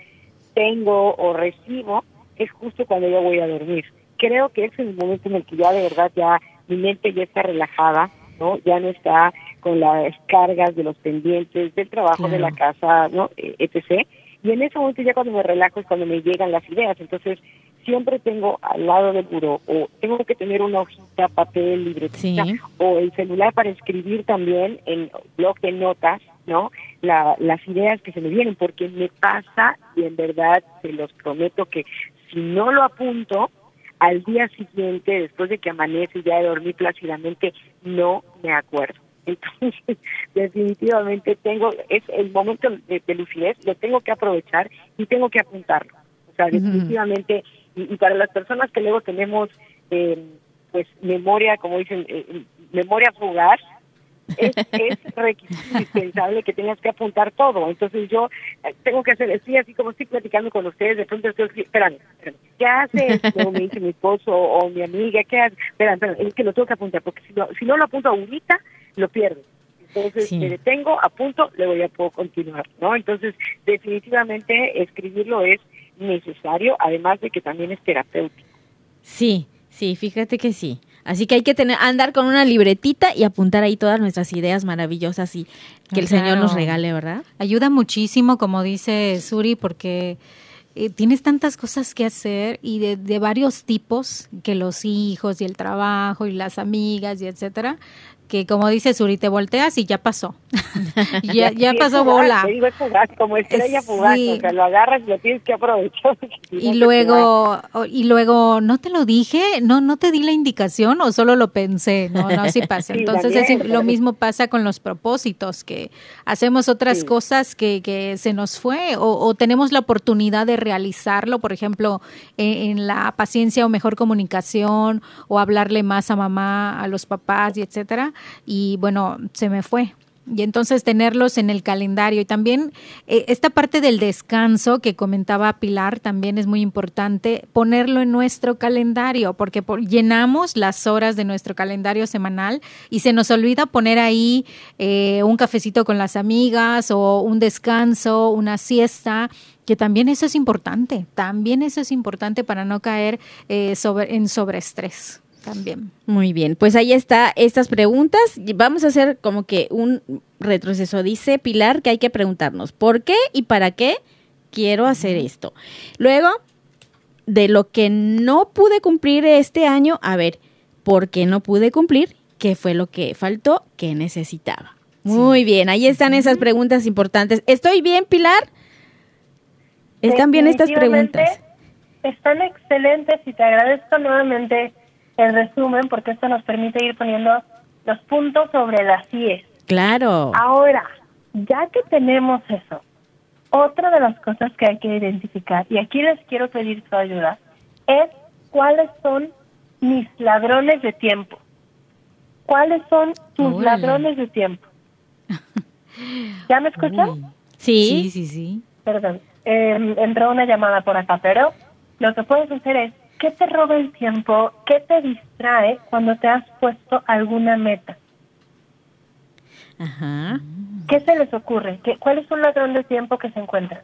tengo 0.54 1.14
o 1.16 1.32
recibo 1.32 2.04
es 2.36 2.50
justo 2.50 2.86
cuando 2.86 3.08
yo 3.08 3.22
voy 3.22 3.40
a 3.40 3.46
dormir. 3.46 3.84
Creo 4.18 4.48
que 4.50 4.64
ese 4.66 4.82
es 4.82 4.88
el 4.88 4.94
momento 4.96 5.28
en 5.28 5.36
el 5.36 5.44
que 5.44 5.56
ya 5.56 5.72
de 5.72 5.82
verdad 5.82 6.10
ya 6.14 6.40
mi 6.68 6.76
mente 6.76 7.12
ya 7.12 7.22
está 7.22 7.42
relajada, 7.42 8.10
¿no? 8.40 8.58
Ya 8.64 8.80
no 8.80 8.88
está 8.88 9.32
con 9.60 9.80
las 9.80 10.14
cargas 10.26 10.74
de 10.74 10.84
los 10.84 10.96
pendientes 10.96 11.74
del 11.74 11.88
trabajo 11.88 12.28
de 12.28 12.38
la 12.38 12.52
casa, 12.52 13.08
¿no? 13.08 13.30
Eh, 13.36 13.54
etc. 13.58 14.06
Y 14.42 14.50
en 14.50 14.62
ese 14.62 14.78
momento 14.78 15.02
ya 15.02 15.14
cuando 15.14 15.32
me 15.32 15.42
relajo 15.42 15.80
es 15.80 15.86
cuando 15.86 16.06
me 16.06 16.22
llegan 16.22 16.52
las 16.52 16.68
ideas. 16.70 16.96
Entonces, 17.00 17.38
siempre 17.84 18.18
tengo 18.18 18.58
al 18.62 18.86
lado 18.86 19.12
del 19.12 19.24
buró 19.24 19.60
o 19.66 19.88
tengo 20.00 20.18
que 20.24 20.34
tener 20.34 20.60
una 20.62 20.80
hojita, 20.80 21.28
papel, 21.28 21.84
libretita 21.84 22.44
Sí. 22.44 22.56
o 22.78 22.98
el 22.98 23.12
celular 23.12 23.52
para 23.52 23.70
escribir 23.70 24.24
también 24.24 24.80
en 24.86 25.10
blog 25.36 25.58
de 25.60 25.72
notas, 25.72 26.20
¿no? 26.46 26.70
La, 27.02 27.36
las 27.38 27.66
ideas 27.66 28.00
que 28.02 28.12
se 28.12 28.20
me 28.20 28.28
vienen, 28.28 28.54
porque 28.54 28.88
me 28.88 29.08
pasa 29.08 29.78
y 29.94 30.04
en 30.04 30.16
verdad 30.16 30.62
se 30.82 30.92
los 30.92 31.12
prometo 31.14 31.66
que 31.66 31.84
si 32.30 32.40
no 32.40 32.72
lo 32.72 32.82
apunto, 32.82 33.50
al 33.98 34.22
día 34.24 34.48
siguiente, 34.48 35.20
después 35.20 35.48
de 35.48 35.58
que 35.58 35.70
amanece 35.70 36.18
y 36.18 36.22
ya 36.22 36.38
de 36.38 36.48
dormir 36.48 36.74
plácidamente, 36.74 37.52
no 37.82 38.24
me 38.42 38.52
acuerdo. 38.52 39.00
Entonces, 39.26 39.98
definitivamente 40.34 41.36
tengo, 41.42 41.70
es 41.88 42.02
el 42.08 42.30
momento 42.30 42.68
de, 42.86 43.02
de 43.04 43.14
lucidez, 43.14 43.56
lo 43.64 43.74
tengo 43.74 44.00
que 44.00 44.12
aprovechar 44.12 44.70
y 44.98 45.06
tengo 45.06 45.28
que 45.30 45.40
apuntarlo. 45.40 45.94
O 46.30 46.34
sea, 46.36 46.46
definitivamente, 46.46 47.42
y, 47.74 47.94
y 47.94 47.96
para 47.96 48.14
las 48.14 48.30
personas 48.30 48.70
que 48.70 48.80
luego 48.80 49.00
tenemos, 49.00 49.48
eh, 49.90 50.22
pues, 50.70 50.86
memoria, 51.00 51.56
como 51.56 51.78
dicen, 51.78 52.04
eh, 52.08 52.44
memoria 52.72 53.12
fugaz, 53.18 53.60
es, 54.36 54.56
es 54.72 54.98
requisito 55.14 55.68
indispensable 55.72 56.42
que 56.42 56.52
tengas 56.52 56.80
que 56.80 56.88
apuntar 56.88 57.32
todo. 57.32 57.68
Entonces 57.70 58.08
yo 58.10 58.28
eh, 58.64 58.74
tengo 58.82 59.02
que 59.02 59.12
hacer, 59.12 59.30
estoy 59.30 59.56
así 59.56 59.74
como 59.74 59.90
estoy 59.90 60.06
platicando 60.06 60.50
con 60.50 60.66
ustedes, 60.66 60.96
de 60.96 61.06
pronto 61.06 61.28
estoy, 61.28 61.48
espérame, 61.56 61.98
espérame, 62.18 62.36
¿qué 62.58 62.66
haces? 62.66 63.22
Luego 63.34 63.52
me 63.52 63.60
dice 63.60 63.80
mi 63.80 63.88
esposo 63.90 64.32
o 64.34 64.68
mi 64.70 64.82
amiga, 64.82 65.22
¿qué 65.24 65.38
haces? 65.40 65.58
Espérame, 65.70 65.94
espérame, 65.94 66.26
es 66.28 66.34
que 66.34 66.44
lo 66.44 66.52
tengo 66.52 66.66
que 66.66 66.74
apuntar, 66.74 67.02
porque 67.02 67.22
si, 67.26 67.32
lo- 67.34 67.48
si 67.58 67.64
no 67.64 67.76
lo 67.76 67.84
apunto 67.84 68.08
ahorita, 68.08 68.60
lo 68.96 69.08
pierdo. 69.08 69.40
Entonces 69.80 70.28
Sí. 70.28 70.38
me 70.38 70.50
detengo, 70.50 70.98
apunto, 71.02 71.50
luego 71.56 71.74
ya 71.74 71.88
puedo 71.88 72.10
continuar, 72.10 72.66
¿no? 72.80 72.94
Entonces 72.94 73.34
definitivamente 73.64 74.82
escribirlo 74.82 75.42
es 75.42 75.60
necesario, 75.98 76.76
además 76.78 77.20
de 77.20 77.30
que 77.30 77.40
también 77.40 77.72
es 77.72 77.80
terapéutico. 77.80 78.46
Sí, 79.02 79.46
sí, 79.70 79.96
fíjate 79.96 80.36
que 80.36 80.52
sí. 80.52 80.80
Así 81.06 81.26
que 81.26 81.36
hay 81.36 81.42
que 81.42 81.54
tener, 81.54 81.78
andar 81.80 82.12
con 82.12 82.26
una 82.26 82.44
libretita 82.44 83.14
y 83.14 83.22
apuntar 83.22 83.62
ahí 83.62 83.76
todas 83.76 84.00
nuestras 84.00 84.32
ideas 84.32 84.64
maravillosas 84.64 85.34
y 85.36 85.46
que 85.94 86.00
el 86.00 86.08
Señor 86.08 86.38
nos 86.38 86.52
regale, 86.52 86.92
¿verdad? 86.92 87.22
Ayuda 87.38 87.70
muchísimo, 87.70 88.38
como 88.38 88.62
dice 88.62 89.20
Suri, 89.22 89.54
porque 89.54 90.18
eh, 90.74 90.90
tienes 90.90 91.22
tantas 91.22 91.56
cosas 91.56 91.94
que 91.94 92.04
hacer 92.04 92.58
y 92.60 92.80
de, 92.80 92.96
de 92.96 93.18
varios 93.20 93.62
tipos, 93.62 94.28
que 94.42 94.56
los 94.56 94.84
hijos 94.84 95.40
y 95.40 95.44
el 95.44 95.56
trabajo 95.56 96.26
y 96.26 96.32
las 96.32 96.58
amigas 96.58 97.22
y 97.22 97.28
etcétera, 97.28 97.78
que 98.28 98.46
como 98.46 98.68
dice 98.68 98.92
Suri, 98.94 99.16
te 99.18 99.28
volteas 99.28 99.78
y 99.78 99.84
ya 99.84 99.98
pasó. 99.98 100.34
ya, 101.22 101.50
ya 101.52 101.70
Sí, 101.72 101.76
pasó 101.78 102.04
fugaz, 102.04 102.16
bola. 102.16 102.44
digo, 102.46 102.66
es 102.66 102.74
fugaz, 102.74 103.08
como 103.16 103.36
estrella 103.36 103.80
Sí. 103.80 103.86
fugaz, 103.86 104.18
o 104.18 104.36
sea, 104.40 104.52
lo 104.52 104.64
agarras 104.64 105.02
y 105.06 105.10
lo 105.10 105.18
tienes 105.18 105.42
que 105.42 105.52
aprovechar. 105.52 106.16
Y 106.50 106.74
luego, 106.74 107.60
y 107.88 108.04
luego, 108.04 108.60
¿no 108.60 108.78
te 108.78 108.88
lo 108.88 109.04
dije? 109.04 109.42
¿No 109.62 109.80
no 109.80 109.96
te 109.96 110.10
di 110.12 110.22
la 110.22 110.30
indicación 110.32 111.00
o 111.00 111.10
solo 111.12 111.34
lo 111.36 111.48
pensé? 111.52 112.08
No, 112.12 112.30
no, 112.30 112.48
sí 112.50 112.60
pasa. 112.68 112.94
Sí, 112.94 113.00
Entonces, 113.00 113.32
también, 113.34 113.62
es- 113.62 113.68
lo 113.68 113.82
mismo 113.82 114.12
pasa 114.12 114.48
con 114.48 114.62
los 114.64 114.78
propósitos, 114.80 115.64
que 115.64 115.90
hacemos 116.24 116.68
otras 116.68 117.00
Sí. 117.00 117.04
cosas 117.06 117.54
que, 117.56 117.82
que 117.82 118.16
se 118.16 118.32
nos 118.32 118.58
fue 118.60 118.96
o, 118.96 119.18
o 119.18 119.34
tenemos 119.34 119.72
la 119.72 119.80
oportunidad 119.80 120.46
de 120.46 120.56
realizarlo, 120.56 121.40
por 121.40 121.52
ejemplo, 121.52 122.00
en, 122.36 122.70
en 122.78 122.86
la 122.86 123.12
paciencia 123.16 123.66
o 123.66 123.68
mejor 123.68 123.96
comunicación 123.96 125.02
o 125.28 125.38
hablarle 125.38 125.82
más 125.82 126.10
a 126.10 126.16
mamá, 126.16 126.80
a 126.80 126.88
los 126.88 127.06
papás 127.06 127.56
y 127.56 127.62
etcétera. 127.62 128.12
Y 128.44 128.76
bueno, 128.80 129.18
se 129.32 129.48
me 129.48 129.62
fue. 129.62 129.94
Y 130.34 130.42
entonces 130.42 130.82
tenerlos 130.82 131.38
en 131.38 131.50
el 131.50 131.62
calendario. 131.62 132.20
Y 132.20 132.24
también 132.24 132.72
eh, 133.06 133.26
esta 133.28 133.48
parte 133.48 133.80
del 133.80 134.00
descanso 134.00 134.80
que 134.80 134.96
comentaba 134.96 135.52
Pilar 135.60 136.00
también 136.00 136.36
es 136.36 136.48
muy 136.48 136.62
importante, 136.62 137.46
ponerlo 137.52 138.00
en 138.00 138.10
nuestro 138.10 138.58
calendario, 138.58 139.34
porque 139.34 139.62
por- 139.62 139.86
llenamos 139.86 140.56
las 140.56 140.88
horas 140.88 141.14
de 141.14 141.24
nuestro 141.24 141.54
calendario 141.54 142.08
semanal 142.08 142.60
y 142.90 143.00
se 143.00 143.12
nos 143.12 143.30
olvida 143.30 143.66
poner 143.66 144.00
ahí 144.00 144.44
eh, 144.78 145.22
un 145.22 145.36
cafecito 145.36 145.84
con 145.84 145.96
las 145.96 146.16
amigas 146.16 146.90
o 146.90 147.20
un 147.20 147.38
descanso, 147.38 148.30
una 148.30 148.58
siesta 148.58 149.30
que 149.64 149.76
también 149.76 150.08
eso 150.08 150.26
es 150.26 150.34
importante, 150.34 151.06
también 151.14 151.62
eso 151.62 151.80
es 151.80 151.92
importante 151.92 152.42
para 152.42 152.64
no 152.64 152.80
caer 152.80 153.20
eh, 153.48 153.76
sobre, 153.76 154.16
en 154.16 154.28
sobreestrés 154.28 155.20
también. 155.46 155.92
Muy 156.06 156.32
bien, 156.32 156.56
pues 156.56 156.76
ahí 156.76 156.92
está 156.92 157.32
estas 157.36 157.68
preguntas. 157.68 158.20
Vamos 158.56 158.84
a 158.84 158.88
hacer 158.88 159.18
como 159.20 159.44
que 159.44 159.68
un 159.70 160.02
retroceso. 160.40 161.02
Dice 161.02 161.38
Pilar 161.38 161.80
que 161.82 161.90
hay 161.90 161.98
que 161.98 162.10
preguntarnos 162.10 162.72
por 162.72 163.02
qué 163.02 163.14
y 163.32 163.42
para 163.42 163.70
qué 163.70 163.96
quiero 164.50 164.86
hacer 164.86 165.16
esto. 165.16 165.54
Luego, 165.98 166.28
de 167.26 167.48
lo 167.48 167.70
que 167.70 167.88
no 167.88 168.50
pude 168.50 168.80
cumplir 168.80 169.24
este 169.24 169.66
año, 169.66 169.98
a 170.02 170.16
ver, 170.16 170.38
¿por 170.82 171.08
qué 171.08 171.26
no 171.26 171.40
pude 171.40 171.70
cumplir? 171.70 172.16
¿Qué 172.38 172.56
fue 172.56 172.74
lo 172.74 172.88
que 172.88 173.14
faltó? 173.14 173.64
¿Qué 173.76 173.94
necesitaba? 173.94 174.76
Muy 175.04 175.44
bien, 175.44 175.68
ahí 175.68 175.86
están 175.86 176.14
esas 176.14 176.36
preguntas 176.36 176.84
importantes. 176.84 177.42
¿Estoy 177.46 177.80
bien, 177.80 178.04
Pilar? 178.08 178.50
¿Están 180.02 180.32
bien 180.32 180.48
estas 180.48 180.70
preguntas? 180.70 181.40
Están 182.02 182.42
excelentes 182.42 183.20
y 183.24 183.32
te 183.32 183.42
agradezco 183.42 183.98
nuevamente 183.98 184.72
el 185.16 185.34
resumen 185.34 185.88
porque 185.88 186.12
esto 186.12 186.28
nos 186.28 186.42
permite 186.42 186.84
ir 186.84 186.96
poniendo 186.96 187.42
los 187.84 187.98
puntos 188.00 188.50
sobre 188.50 188.84
las 188.84 189.12
IES. 189.12 189.44
Claro. 189.66 190.32
Ahora, 190.34 190.84
ya 191.32 191.66
que 191.72 191.82
tenemos 191.88 192.42
eso, 192.48 192.82
otra 193.50 193.90
de 193.90 194.00
las 194.00 194.18
cosas 194.20 194.52
que 194.56 194.66
hay 194.66 194.78
que 194.78 194.96
identificar, 194.96 195.66
y 195.70 195.78
aquí 195.78 196.02
les 196.02 196.20
quiero 196.26 196.48
pedir 196.48 196.82
su 196.88 196.96
ayuda, 196.96 197.38
es 197.86 198.10
cuáles 198.50 198.90
son 199.02 199.30
mis 199.80 200.08
ladrones 200.18 200.82
de 200.82 200.92
tiempo. 200.92 201.38
¿Cuáles 202.46 202.82
son 202.88 203.12
tus 203.34 203.62
ladrones 203.62 204.16
de 204.16 204.28
tiempo? 204.28 204.66
¿Ya 206.48 206.60
me 206.60 206.68
escuchan? 206.68 207.10
Uy. 207.10 207.24
Sí. 207.58 208.02
sí, 208.04 208.10
sí, 208.10 208.26
sí. 208.26 208.62
Perdón, 208.84 209.20
eh, 209.44 209.94
entró 209.98 210.30
una 210.30 210.44
llamada 210.44 210.82
por 210.82 210.96
acá, 210.96 211.18
pero 211.20 211.52
lo 211.98 212.14
que 212.14 212.22
puedes 212.22 212.50
hacer 212.50 212.76
es, 212.76 212.92
¿qué 213.18 213.30
te 213.30 213.46
roba 213.46 213.76
el 213.76 213.92
tiempo? 213.92 214.52
¿Qué 214.66 214.80
te 214.80 215.00
distrae 215.02 215.78
cuando 215.90 216.16
te 216.16 216.28
has 216.28 216.44
puesto 216.60 217.02
alguna 217.06 217.56
meta? 217.56 217.96
Ajá. 219.78 220.40
¿Qué 220.88 221.00
se 221.00 221.16
les 221.16 221.32
ocurre? 221.34 221.80
¿Qué, 221.82 221.98
¿Cuál 221.98 222.18
es 222.18 222.30
un 222.30 222.40
ladrón 222.42 222.74
de 222.74 222.84
tiempo 222.84 223.18
que 223.18 223.30
se 223.30 223.40
encuentra? 223.40 223.82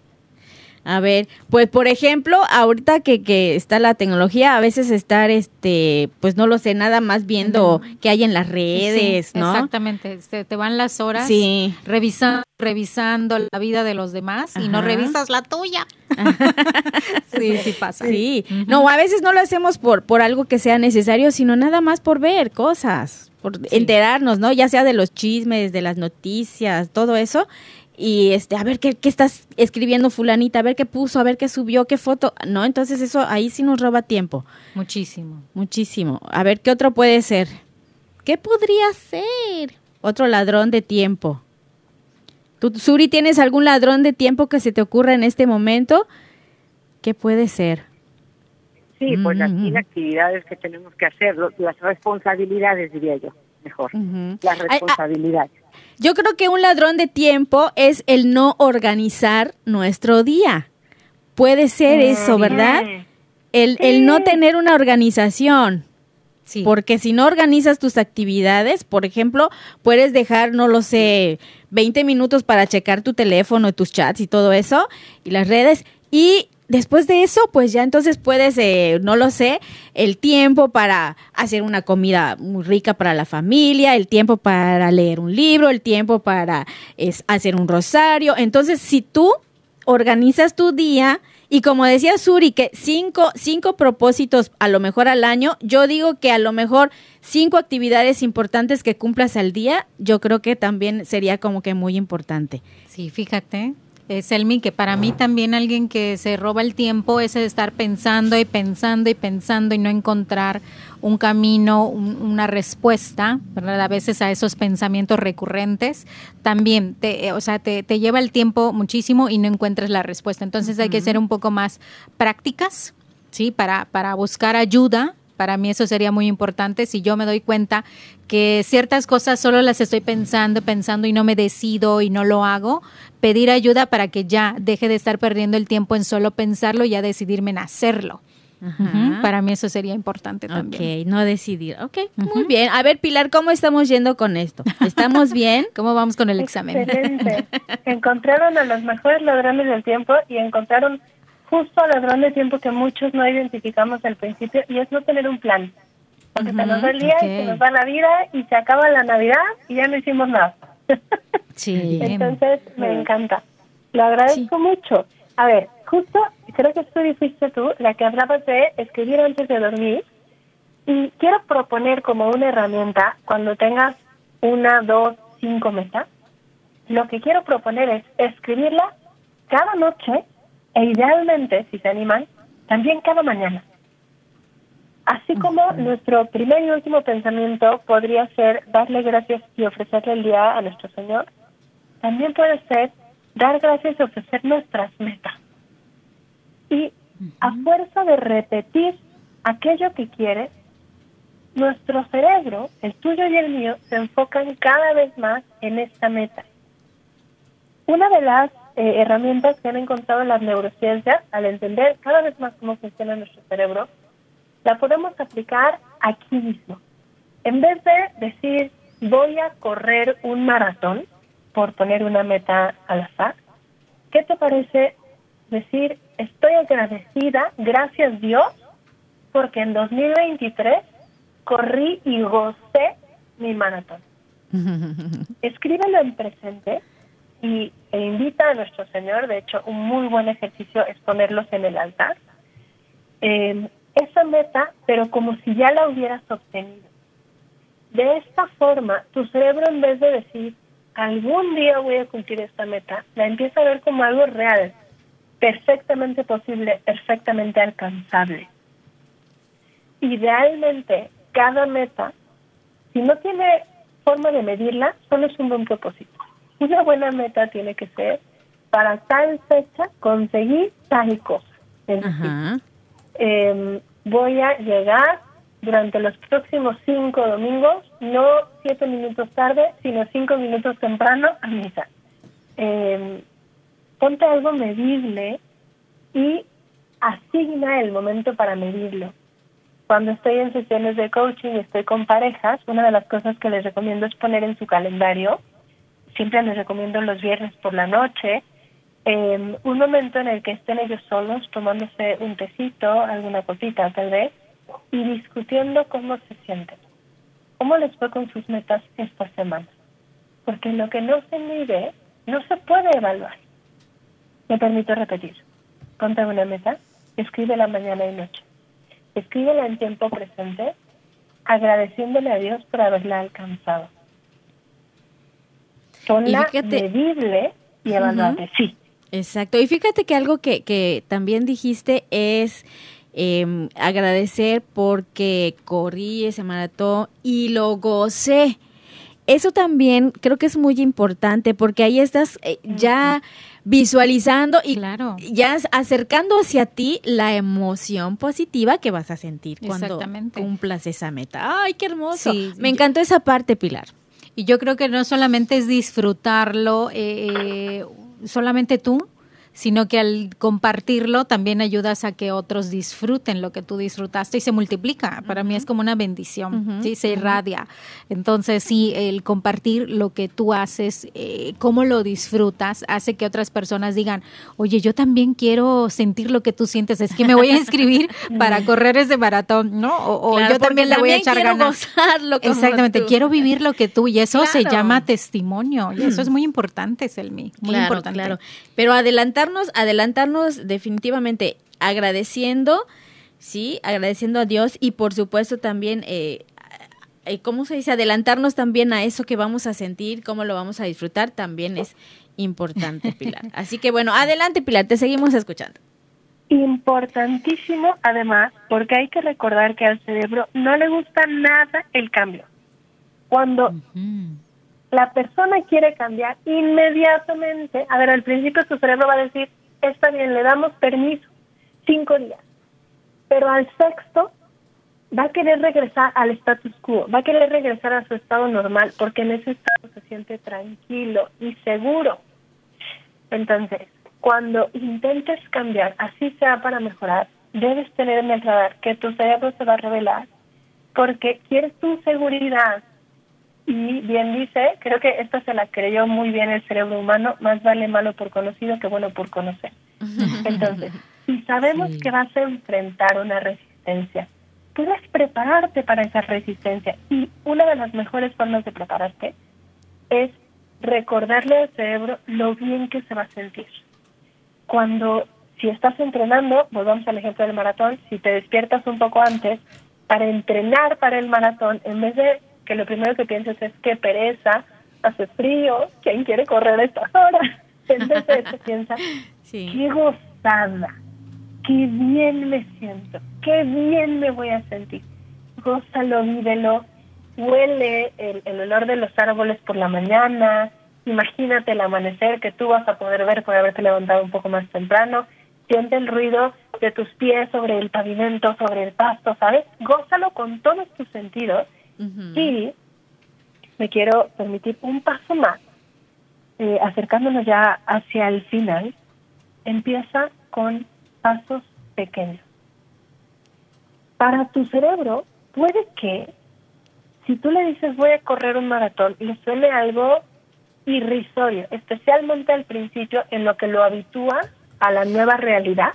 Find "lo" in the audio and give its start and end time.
6.48-6.58, 19.32-19.40, 70.66-70.82, 79.14-79.30, 94.68-94.80, 96.38-96.52, 132.22-132.44, 163.92-164.04, 176.88-177.06, 310.72-310.88, 337.50-337.76, 363.42-363.52, 369.90-370.10, 371.84-372.02, 376.30-376.42, 383.60-383.74, 400.44-400.54, 462.26-462.54, 472.74-472.86, 523.44-523.56, 523.68-523.82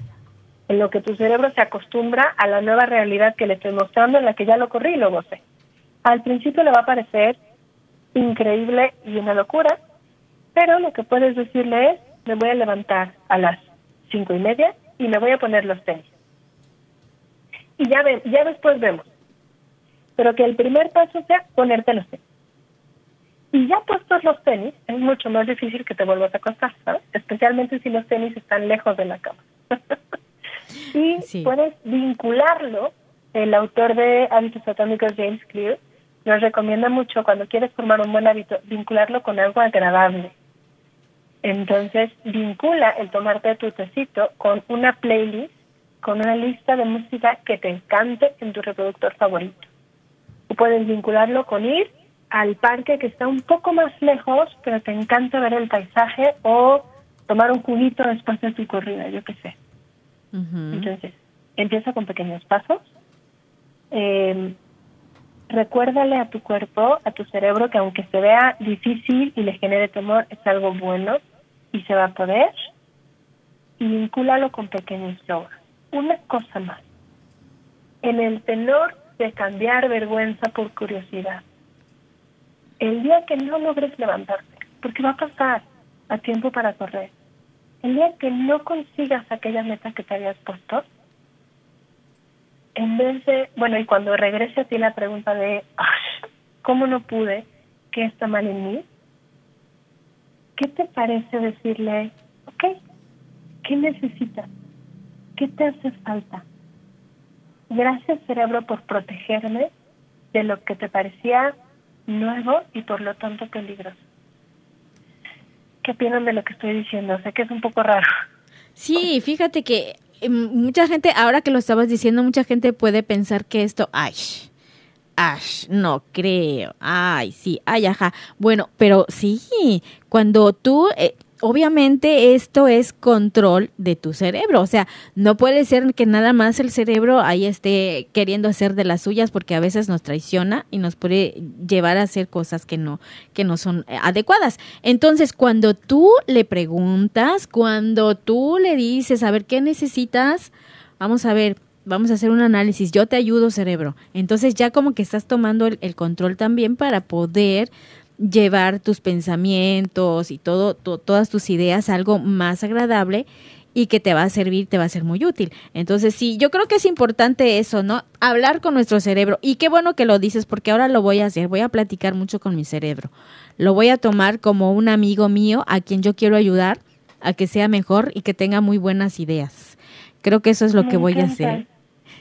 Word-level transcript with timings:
en 0.69 0.79
lo 0.79 0.89
que 0.89 1.01
tu 1.01 1.15
cerebro 1.15 1.51
se 1.51 1.61
acostumbra 1.61 2.33
a 2.37 2.47
la 2.47 2.61
nueva 2.61 2.85
realidad 2.85 3.35
que 3.35 3.47
le 3.47 3.55
estoy 3.55 3.73
mostrando, 3.73 4.17
en 4.17 4.25
la 4.25 4.33
que 4.33 4.45
ya 4.45 4.57
lo 4.57 4.69
corrí 4.69 4.93
y 4.93 4.97
lo 4.97 5.11
gocé. 5.11 5.41
Al 6.07 6.23
principio 6.23 6.63
le 6.63 6.71
va 6.71 6.79
a 6.79 6.85
parecer 6.85 7.35
increíble 8.13 8.93
y 9.03 9.17
una 9.17 9.33
locura, 9.33 9.77
pero 10.53 10.79
lo 10.79 10.93
que 10.93 11.03
puedes 11.03 11.35
decirle 11.35 11.91
es, 11.91 11.99
me 12.23 12.35
voy 12.35 12.47
a 12.47 12.53
levantar 12.53 13.11
a 13.27 13.37
las 13.37 13.59
cinco 14.09 14.33
y 14.33 14.39
media 14.39 14.73
y 14.97 15.09
me 15.09 15.17
voy 15.17 15.31
a 15.31 15.37
poner 15.37 15.65
los 15.65 15.83
tenis. 15.83 16.05
Y 17.77 17.89
ya, 17.89 18.03
ven, 18.03 18.21
ya 18.23 18.45
después 18.45 18.79
vemos. 18.79 19.05
Pero 20.15 20.33
que 20.33 20.45
el 20.45 20.55
primer 20.55 20.91
paso 20.91 21.21
sea 21.27 21.45
ponerte 21.55 21.93
los 21.93 22.07
tenis. 22.07 22.25
Y 23.51 23.67
ya 23.67 23.81
puestos 23.81 24.23
los 24.23 24.41
tenis, 24.45 24.73
es 24.87 24.97
mucho 24.97 25.29
más 25.29 25.45
difícil 25.45 25.83
que 25.83 25.93
te 25.93 26.05
vuelvas 26.05 26.33
a 26.33 26.37
acostar, 26.37 26.73
¿sabes? 26.85 27.01
Especialmente 27.11 27.79
si 27.79 27.89
los 27.89 28.07
tenis 28.07 28.35
están 28.37 28.69
lejos 28.69 28.95
de 28.95 29.03
la 29.03 29.17
cama. 29.17 29.43
y 30.93 31.43
puedes 31.43 31.73
vincularlo, 31.83 32.93
el 33.33 33.53
autor 33.53 33.93
de 33.93 34.29
Hábitos 34.31 34.65
Atómicos, 34.65 35.11
James 35.17 35.43
Clear, 35.47 35.77
nos 36.27 36.41
recomienda 36.41 36.89
mucho 36.89 37.23
cuando 37.23 37.47
quieres 37.47 37.71
formar 37.71 38.01
un 38.01 38.11
buen 38.11 38.27
hábito, 38.27 38.59
vincularlo 38.65 39.23
con 39.23 39.39
algo 39.39 39.61
agradable. 39.61 40.31
Entonces, 41.41 42.11
vincula 42.25 42.89
el 42.91 43.09
tomarte 43.11 43.55
tu 43.55 43.71
tecito 43.71 44.31
con 44.37 44.61
una 44.67 44.93
playlist, 44.93 45.53
con 46.01 46.19
una 46.19 46.35
lista 46.35 46.75
de 46.75 46.83
música 46.83 47.39
que 47.45 47.57
te 47.57 47.69
encante 47.69 48.33
en 48.41 48.51
tu 48.51 48.61
reproductor 48.61 49.15
favorito. 49.15 49.67
O 50.49 50.55
puedes 50.55 50.85
vincularlo 50.85 51.45
con 51.45 51.65
ir 51.65 51.89
al 52.29 52.55
parque 52.55 52.99
que 52.99 53.07
está 53.07 53.25
un 53.25 53.39
poco 53.39 53.71
más 53.71 53.93
lejos, 54.01 54.49
pero 54.65 54.81
te 54.81 54.91
encanta 54.91 55.39
ver 55.39 55.53
el 55.53 55.69
paisaje 55.69 56.35
o 56.41 56.83
tomar 57.25 57.51
un 57.51 57.61
juguito 57.61 58.03
después 58.03 58.41
de 58.41 58.51
tu 58.51 58.67
corrida, 58.67 59.07
yo 59.07 59.23
qué 59.23 59.33
sé. 59.35 59.55
Entonces, 60.33 61.13
empieza 61.55 61.93
con 61.93 62.05
pequeños 62.05 62.43
pasos. 62.45 62.81
Eh, 63.91 64.53
recuérdale 65.49 66.17
a 66.17 66.29
tu 66.29 66.41
cuerpo, 66.41 66.99
a 67.03 67.11
tu 67.11 67.23
cerebro, 67.25 67.69
que 67.69 67.77
aunque 67.77 68.03
se 68.11 68.19
vea 68.19 68.55
difícil 68.59 69.33
y 69.35 69.43
le 69.43 69.53
genere 69.53 69.87
temor, 69.87 70.25
es 70.29 70.39
algo 70.45 70.73
bueno 70.73 71.17
y 71.71 71.81
se 71.83 71.93
va 71.93 72.05
a 72.05 72.13
poder. 72.13 72.53
y 73.79 73.85
vincúlalo 73.85 74.51
con 74.51 74.69
pequeños 74.69 75.15
logros. 75.27 75.61
Una 75.91 76.17
cosa 76.25 76.59
más. 76.59 76.79
En 78.01 78.19
el 78.19 78.41
tenor 78.41 78.97
de 79.19 79.31
cambiar 79.33 79.87
vergüenza 79.87 80.49
por 80.49 80.73
curiosidad. 80.73 81.43
El 82.79 83.03
día 83.03 83.23
que 83.27 83.37
no 83.37 83.59
logres 83.59 83.97
levantarte, 83.99 84.57
porque 84.81 85.03
va 85.03 85.11
a 85.11 85.17
pasar 85.17 85.61
a 86.09 86.17
tiempo 86.17 86.51
para 86.51 86.73
correr, 86.73 87.11
el 87.83 87.95
día 87.95 88.13
que 88.19 88.31
no 88.31 88.63
consigas 88.63 89.25
aquella 89.31 89.63
meta 89.63 89.91
que 89.91 90.03
te 90.03 90.15
habías 90.15 90.37
puesto, 90.37 90.83
en 92.77 92.95
vez 92.95 93.25
de, 93.25 93.49
bueno, 93.57 93.79
y 93.79 93.85
cuando 93.85 94.15
regrese 94.15 94.61
a 94.61 94.65
ti 94.65 94.77
la 94.77 94.93
pregunta 94.93 95.33
de, 95.33 95.63
¿cómo 96.61 96.85
no 96.85 97.01
pude? 97.01 97.43
¿Qué 97.91 98.05
está 98.05 98.27
mal 98.27 98.45
en 98.45 98.67
mí? 98.67 98.85
¿Qué 100.55 100.67
te 100.67 100.85
parece 100.85 101.39
decirle, 101.39 102.11
ok, 102.45 102.77
¿qué 103.63 103.75
necesitas? 103.75 104.47
¿Qué 105.35 105.47
te 105.47 105.65
hace 105.65 105.91
falta? 106.03 106.43
Gracias 107.69 108.19
cerebro 108.27 108.61
por 108.61 108.83
protegerme 108.83 109.71
de 110.33 110.43
lo 110.43 110.63
que 110.63 110.75
te 110.75 110.87
parecía 110.87 111.55
nuevo 112.05 112.61
y 112.73 112.83
por 112.83 113.01
lo 113.01 113.15
tanto 113.15 113.47
peligroso. 113.47 113.97
¿Qué 115.81 115.91
opinan 115.91 116.25
de 116.25 116.33
lo 116.33 116.43
que 116.43 116.53
estoy 116.53 116.73
diciendo? 116.73 117.19
Sé 117.23 117.33
que 117.33 117.41
es 117.41 117.49
un 117.49 117.61
poco 117.61 117.81
raro. 117.81 118.07
Sí, 118.73 119.19
fíjate 119.21 119.63
que 119.63 119.95
mucha 120.29 120.87
gente, 120.87 121.11
ahora 121.15 121.41
que 121.41 121.51
lo 121.51 121.59
estabas 121.59 121.87
diciendo, 121.87 122.23
mucha 122.23 122.43
gente 122.43 122.73
puede 122.73 123.03
pensar 123.03 123.45
que 123.45 123.63
esto, 123.63 123.89
ay, 123.91 124.13
ay, 125.15 125.41
no 125.69 126.03
creo, 126.11 126.75
ay, 126.79 127.31
sí, 127.31 127.61
ay, 127.65 127.85
ajá. 127.85 128.13
Bueno, 128.37 128.69
pero 128.77 129.05
sí, 129.09 129.81
cuando 130.09 130.53
tú, 130.53 130.89
eh, 130.97 131.15
obviamente 131.41 132.35
esto 132.35 132.67
es 132.67 132.93
control 132.93 133.71
de 133.77 133.95
tu 133.95 134.13
cerebro, 134.13 134.61
o 134.61 134.67
sea, 134.67 134.87
no 135.15 135.37
puede 135.37 135.65
ser 135.65 135.93
que 135.93 136.05
nada 136.05 136.33
más 136.33 136.59
el 136.59 136.71
cerebro 136.71 137.21
ahí 137.21 137.45
esté 137.45 138.09
queriendo 138.13 138.49
hacer 138.49 138.75
de 138.75 138.83
las 138.83 139.01
suyas 139.01 139.31
porque 139.31 139.55
a 139.55 139.59
veces 139.59 139.89
nos 139.89 140.01
traiciona 140.01 140.65
y 140.71 140.77
nos 140.77 140.95
puede 140.95 141.41
llevar 141.67 141.97
a 141.97 142.03
hacer 142.03 142.27
cosas 142.27 142.65
que 142.65 142.77
no 142.77 142.99
que 143.33 143.43
no 143.43 143.57
son 143.57 143.85
eh, 143.87 143.97
adecuadas. 144.01 144.59
Entonces, 144.83 145.33
cuando 145.33 145.73
tú 145.73 146.11
le 146.25 146.45
preguntas, 146.45 147.47
cuando 147.47 148.15
tú 148.15 148.57
le 148.61 148.75
dices, 148.75 149.23
a 149.23 149.31
ver, 149.31 149.45
¿qué 149.45 149.61
necesitas? 149.61 150.51
Vamos 150.99 151.25
a 151.25 151.33
ver, 151.33 151.57
vamos 151.85 152.11
a 152.11 152.15
hacer 152.15 152.31
un 152.31 152.41
análisis, 152.41 152.91
yo 152.91 153.07
te 153.07 153.15
ayudo 153.15 153.51
cerebro. 153.51 153.95
Entonces 154.13 154.55
ya 154.55 154.71
como 154.71 154.93
que 154.93 155.01
estás 155.01 155.25
tomando 155.25 155.67
el, 155.67 155.77
el 155.81 155.95
control 155.95 156.37
también 156.37 156.75
para 156.75 157.01
poder 157.01 157.69
llevar 158.17 158.79
tus 158.79 159.01
pensamientos 159.01 160.31
y 160.31 160.37
todo, 160.37 160.73
todas 160.73 161.29
tus 161.29 161.49
ideas 161.49 161.89
a 161.89 161.95
algo 161.95 162.19
más 162.19 162.63
agradable 162.63 163.25
y 163.73 163.85
que 163.85 163.99
te 163.99 164.15
va 164.15 164.23
a 164.23 164.29
servir, 164.29 164.65
te 164.65 164.79
va 164.79 164.85
a 164.85 164.89
ser 164.89 165.03
muy 165.03 165.23
útil. 165.23 165.51
Entonces, 165.75 166.15
sí, 166.15 166.37
yo 166.37 166.49
creo 166.49 166.67
que 166.67 166.77
es 166.77 166.85
importante 166.85 167.59
eso, 167.59 167.83
¿no? 167.83 168.05
Hablar 168.19 168.59
con 168.59 168.73
nuestro 168.73 168.99
cerebro. 168.99 169.37
Y 169.39 169.57
qué 169.57 169.69
bueno 169.69 169.95
que 169.95 170.05
lo 170.05 170.17
dices, 170.17 170.47
porque 170.47 170.71
ahora 170.71 170.87
lo 170.87 171.03
voy 171.03 171.19
a 171.19 171.27
hacer, 171.27 171.47
voy 171.47 171.59
a 171.59 171.69
platicar 171.69 172.15
mucho 172.15 172.39
con 172.39 172.55
mi 172.55 172.65
cerebro. 172.65 173.11
Lo 173.57 173.75
voy 173.75 173.89
a 173.89 173.97
tomar 173.97 174.39
como 174.39 174.73
un 174.73 174.89
amigo 174.89 175.29
mío 175.29 175.63
a 175.67 175.79
quien 175.79 176.01
yo 176.01 176.15
quiero 176.15 176.35
ayudar 176.35 176.79
a 177.21 177.33
que 177.33 177.45
sea 177.45 177.67
mejor 177.67 178.11
y 178.15 178.21
que 178.21 178.33
tenga 178.33 178.61
muy 178.61 178.79
buenas 178.79 179.19
ideas. 179.19 179.77
Creo 180.23 180.41
que 180.41 180.49
eso 180.49 180.65
es 180.65 180.73
lo 180.73 180.87
que 180.87 180.97
voy 180.97 181.19
a 181.19 181.25
hacer. 181.25 181.67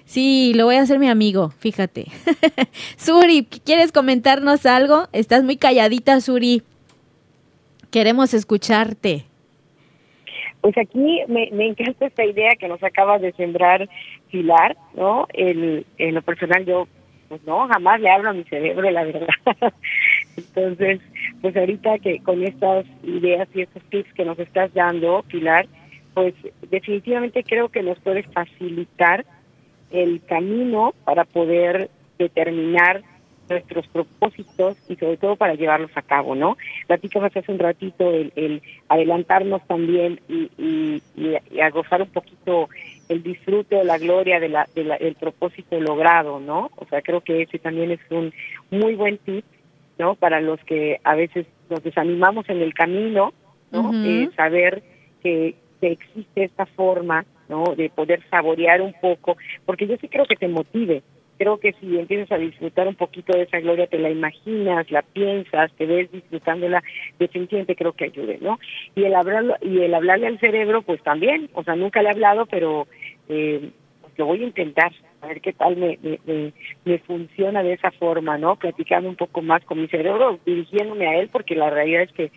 Sí, 0.06 0.52
lo 0.54 0.66
voy 0.66 0.76
a 0.76 0.82
hacer 0.82 1.00
mi 1.00 1.08
amigo, 1.08 1.50
fíjate. 1.50 2.06
Suri, 2.96 3.44
¿quieres 3.64 3.90
comentarnos 3.90 4.64
algo? 4.64 5.08
Estás 5.12 5.42
muy 5.42 5.56
calladita, 5.56 6.20
Suri. 6.20 6.62
Queremos 7.90 8.32
escucharte. 8.32 9.24
Pues 10.60 10.78
aquí 10.78 11.22
me, 11.26 11.48
encanta 11.66 12.06
esta 12.06 12.24
idea 12.24 12.54
que 12.58 12.68
nos 12.68 12.82
acaba 12.84 13.18
de 13.18 13.32
sembrar 13.32 13.88
Pilar, 14.30 14.76
¿no? 14.94 15.26
El, 15.32 15.84
en 15.98 16.14
lo 16.14 16.22
personal 16.22 16.64
yo, 16.64 16.86
pues 17.28 17.42
no, 17.44 17.66
jamás 17.66 18.00
le 18.00 18.10
hablo 18.10 18.30
a 18.30 18.32
mi 18.32 18.44
cerebro, 18.44 18.88
la 18.90 19.04
verdad. 19.04 19.28
Entonces, 20.36 21.00
pues 21.40 21.56
ahorita 21.56 21.98
que 21.98 22.20
con 22.20 22.44
estas 22.44 22.86
ideas 23.02 23.48
y 23.54 23.62
estos 23.62 23.82
tips 23.90 24.12
que 24.14 24.24
nos 24.24 24.38
estás 24.38 24.72
dando, 24.72 25.24
Pilar, 25.28 25.66
pues 26.14 26.34
definitivamente 26.70 27.42
creo 27.42 27.68
que 27.70 27.82
nos 27.82 27.98
puede 27.98 28.22
facilitar 28.22 29.26
el 29.90 30.22
camino 30.26 30.94
para 31.04 31.24
poder 31.24 31.90
determinar 32.18 33.02
nuestros 33.48 33.86
propósitos 33.88 34.76
y 34.88 34.96
sobre 34.96 35.16
todo 35.16 35.36
para 35.36 35.54
llevarlos 35.54 35.90
a 35.94 36.02
cabo, 36.02 36.34
¿no? 36.34 36.56
Platicamos 36.86 37.34
hace 37.34 37.52
un 37.52 37.58
ratito 37.58 38.10
el, 38.10 38.62
adelantarnos 38.88 39.64
también 39.66 40.20
y, 40.28 40.50
y, 41.16 41.60
a 41.60 41.70
gozar 41.70 42.02
un 42.02 42.08
poquito 42.08 42.68
el 43.08 43.22
disfrute 43.22 43.76
o 43.76 43.84
la 43.84 43.98
gloria 43.98 44.40
de 44.40 44.48
la, 44.48 44.68
del 44.74 45.14
propósito 45.14 45.78
logrado, 45.80 46.40
¿no? 46.40 46.70
O 46.76 46.86
sea, 46.86 47.02
creo 47.02 47.20
que 47.20 47.42
ese 47.42 47.58
también 47.58 47.92
es 47.92 48.00
un 48.10 48.32
muy 48.70 48.94
buen 48.94 49.18
tip, 49.18 49.44
¿no? 49.98 50.14
Para 50.14 50.40
los 50.40 50.60
que 50.64 51.00
a 51.04 51.14
veces 51.14 51.46
nos 51.70 51.82
desanimamos 51.82 52.48
en 52.48 52.60
el 52.60 52.74
camino, 52.74 53.32
¿no? 53.70 53.92
Eh, 54.04 54.30
saber 54.36 54.82
que, 55.22 55.54
que 55.80 55.92
existe 55.92 56.44
esta 56.44 56.66
forma 56.66 57.24
¿no? 57.48 57.74
De 57.76 57.90
poder 57.90 58.22
saborear 58.30 58.80
un 58.80 58.92
poco, 58.94 59.36
porque 59.64 59.86
yo 59.86 59.96
sí 60.00 60.08
creo 60.08 60.26
que 60.26 60.36
te 60.36 60.48
motive. 60.48 61.02
Creo 61.38 61.58
que 61.58 61.74
si 61.74 61.98
empiezas 61.98 62.32
a 62.32 62.38
disfrutar 62.38 62.88
un 62.88 62.94
poquito 62.94 63.36
de 63.36 63.42
esa 63.42 63.60
gloria, 63.60 63.86
te 63.86 63.98
la 63.98 64.08
imaginas, 64.08 64.90
la 64.90 65.02
piensas, 65.02 65.70
te 65.72 65.84
ves 65.84 66.10
disfrutándola, 66.10 66.82
definitivamente 67.18 67.76
creo 67.76 67.92
que 67.92 68.06
ayude, 68.06 68.38
¿no? 68.40 68.58
Y 68.94 69.04
el 69.04 69.14
hablarlo, 69.14 69.54
y 69.60 69.80
el 69.80 69.92
hablarle 69.92 70.28
al 70.28 70.40
cerebro, 70.40 70.80
pues 70.80 71.02
también, 71.02 71.50
o 71.52 71.62
sea, 71.62 71.76
nunca 71.76 72.00
le 72.00 72.08
he 72.08 72.12
hablado, 72.12 72.46
pero 72.46 72.86
eh, 73.28 73.70
pues 74.00 74.18
lo 74.18 74.26
voy 74.26 74.44
a 74.44 74.46
intentar, 74.46 74.92
a 75.20 75.26
ver 75.26 75.42
qué 75.42 75.52
tal 75.52 75.76
me, 75.76 75.98
me, 76.02 76.52
me, 76.86 76.98
funciona 77.00 77.62
de 77.62 77.74
esa 77.74 77.90
forma, 77.90 78.38
¿no? 78.38 78.56
Platicando 78.56 79.10
un 79.10 79.16
poco 79.16 79.42
más 79.42 79.62
con 79.66 79.78
mi 79.78 79.88
cerebro, 79.88 80.40
dirigiéndome 80.46 81.06
a 81.06 81.18
él, 81.18 81.28
porque 81.30 81.54
la 81.54 81.68
realidad 81.68 82.04
es 82.04 82.12
que 82.12 82.30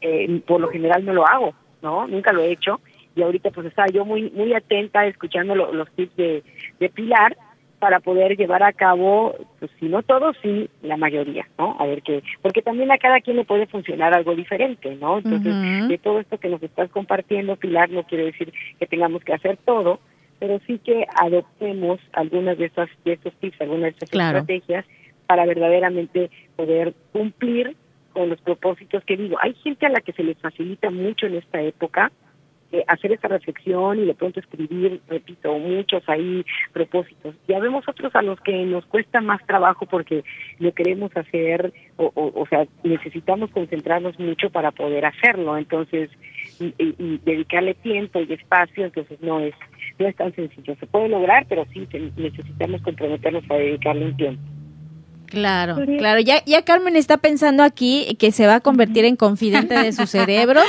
eh, 0.00 0.40
por 0.46 0.62
lo 0.62 0.68
general 0.68 1.04
no 1.04 1.12
lo 1.12 1.26
hago, 1.26 1.52
¿no? 1.82 2.06
Nunca 2.06 2.32
lo 2.32 2.40
he 2.40 2.52
hecho 2.52 2.80
y 3.16 3.22
ahorita 3.22 3.50
pues 3.50 3.66
estaba 3.66 3.88
yo 3.88 4.04
muy 4.04 4.30
muy 4.30 4.52
atenta 4.54 5.06
escuchando 5.06 5.54
los 5.54 5.90
tips 5.92 6.16
de, 6.16 6.44
de 6.78 6.88
Pilar 6.90 7.36
para 7.78 8.00
poder 8.00 8.36
llevar 8.36 8.62
a 8.62 8.72
cabo, 8.72 9.34
pues 9.58 9.70
si 9.78 9.86
no 9.86 10.02
todos, 10.02 10.36
sí 10.42 10.68
la 10.82 10.96
mayoría, 10.96 11.46
¿no? 11.58 11.76
A 11.78 11.86
ver 11.86 12.02
qué, 12.02 12.22
porque 12.40 12.62
también 12.62 12.90
a 12.90 12.98
cada 12.98 13.20
quien 13.20 13.36
le 13.36 13.44
puede 13.44 13.66
funcionar 13.66 14.14
algo 14.14 14.34
diferente, 14.34 14.96
¿no? 14.96 15.18
Entonces, 15.18 15.88
de 15.88 15.98
todo 15.98 16.20
esto 16.20 16.38
que 16.38 16.48
nos 16.48 16.62
estás 16.62 16.90
compartiendo, 16.90 17.56
Pilar, 17.56 17.90
no 17.90 18.04
quiere 18.04 18.24
decir 18.24 18.52
que 18.78 18.86
tengamos 18.86 19.22
que 19.24 19.34
hacer 19.34 19.58
todo, 19.64 20.00
pero 20.38 20.58
sí 20.66 20.78
que 20.78 21.06
adoptemos 21.20 22.00
algunas 22.12 22.56
de 22.58 22.66
estas 22.66 22.88
de 23.04 23.14
estos 23.14 23.34
tips, 23.34 23.60
algunas 23.60 23.82
de 23.82 23.88
estas 23.90 24.10
estrategias 24.10 24.84
para 25.26 25.44
verdaderamente 25.44 26.30
poder 26.56 26.94
cumplir 27.12 27.76
con 28.12 28.30
los 28.30 28.40
propósitos 28.40 29.04
que 29.04 29.16
digo. 29.16 29.36
Hay 29.40 29.54
gente 29.54 29.84
a 29.86 29.90
la 29.90 30.00
que 30.00 30.12
se 30.12 30.24
les 30.24 30.38
facilita 30.38 30.90
mucho 30.90 31.26
en 31.26 31.34
esta 31.34 31.60
época, 31.60 32.10
eh, 32.72 32.84
hacer 32.88 33.12
esta 33.12 33.28
reflexión 33.28 34.00
y 34.00 34.06
de 34.06 34.14
pronto 34.14 34.40
escribir, 34.40 35.00
repito, 35.08 35.58
muchos 35.58 36.02
ahí 36.08 36.44
propósitos. 36.72 37.34
Ya 37.46 37.58
vemos 37.58 37.88
otros 37.88 38.14
a 38.14 38.22
los 38.22 38.40
que 38.40 38.64
nos 38.64 38.84
cuesta 38.86 39.20
más 39.20 39.44
trabajo 39.46 39.86
porque 39.86 40.24
lo 40.58 40.72
queremos 40.72 41.16
hacer, 41.16 41.72
o, 41.96 42.12
o, 42.14 42.46
sea, 42.48 42.66
necesitamos 42.82 43.50
concentrarnos 43.50 44.18
mucho 44.18 44.50
para 44.50 44.72
poder 44.72 45.06
hacerlo. 45.06 45.56
Entonces, 45.56 46.10
y, 46.58 47.20
dedicarle 47.24 47.74
tiempo 47.74 48.20
y 48.20 48.32
espacio, 48.32 48.84
entonces 48.84 49.20
no 49.20 49.40
es 49.40 49.54
no 49.98 50.06
es 50.06 50.16
tan 50.16 50.34
sencillo. 50.34 50.76
Se 50.78 50.86
puede 50.86 51.08
lograr, 51.08 51.46
pero 51.48 51.64
sí 51.72 51.88
necesitamos 52.16 52.82
comprometernos 52.82 53.44
a 53.50 53.54
dedicarle 53.54 54.06
un 54.06 54.16
tiempo. 54.16 54.42
Claro, 55.26 55.76
claro. 55.98 56.20
Ya, 56.20 56.44
ya 56.44 56.62
Carmen 56.62 56.96
está 56.96 57.18
pensando 57.18 57.62
aquí 57.62 58.16
que 58.18 58.32
se 58.32 58.46
va 58.46 58.56
a 58.56 58.60
convertir 58.60 59.04
en 59.04 59.16
confidente 59.16 59.74
de 59.74 59.92
su 59.92 60.06
cerebro 60.06 60.60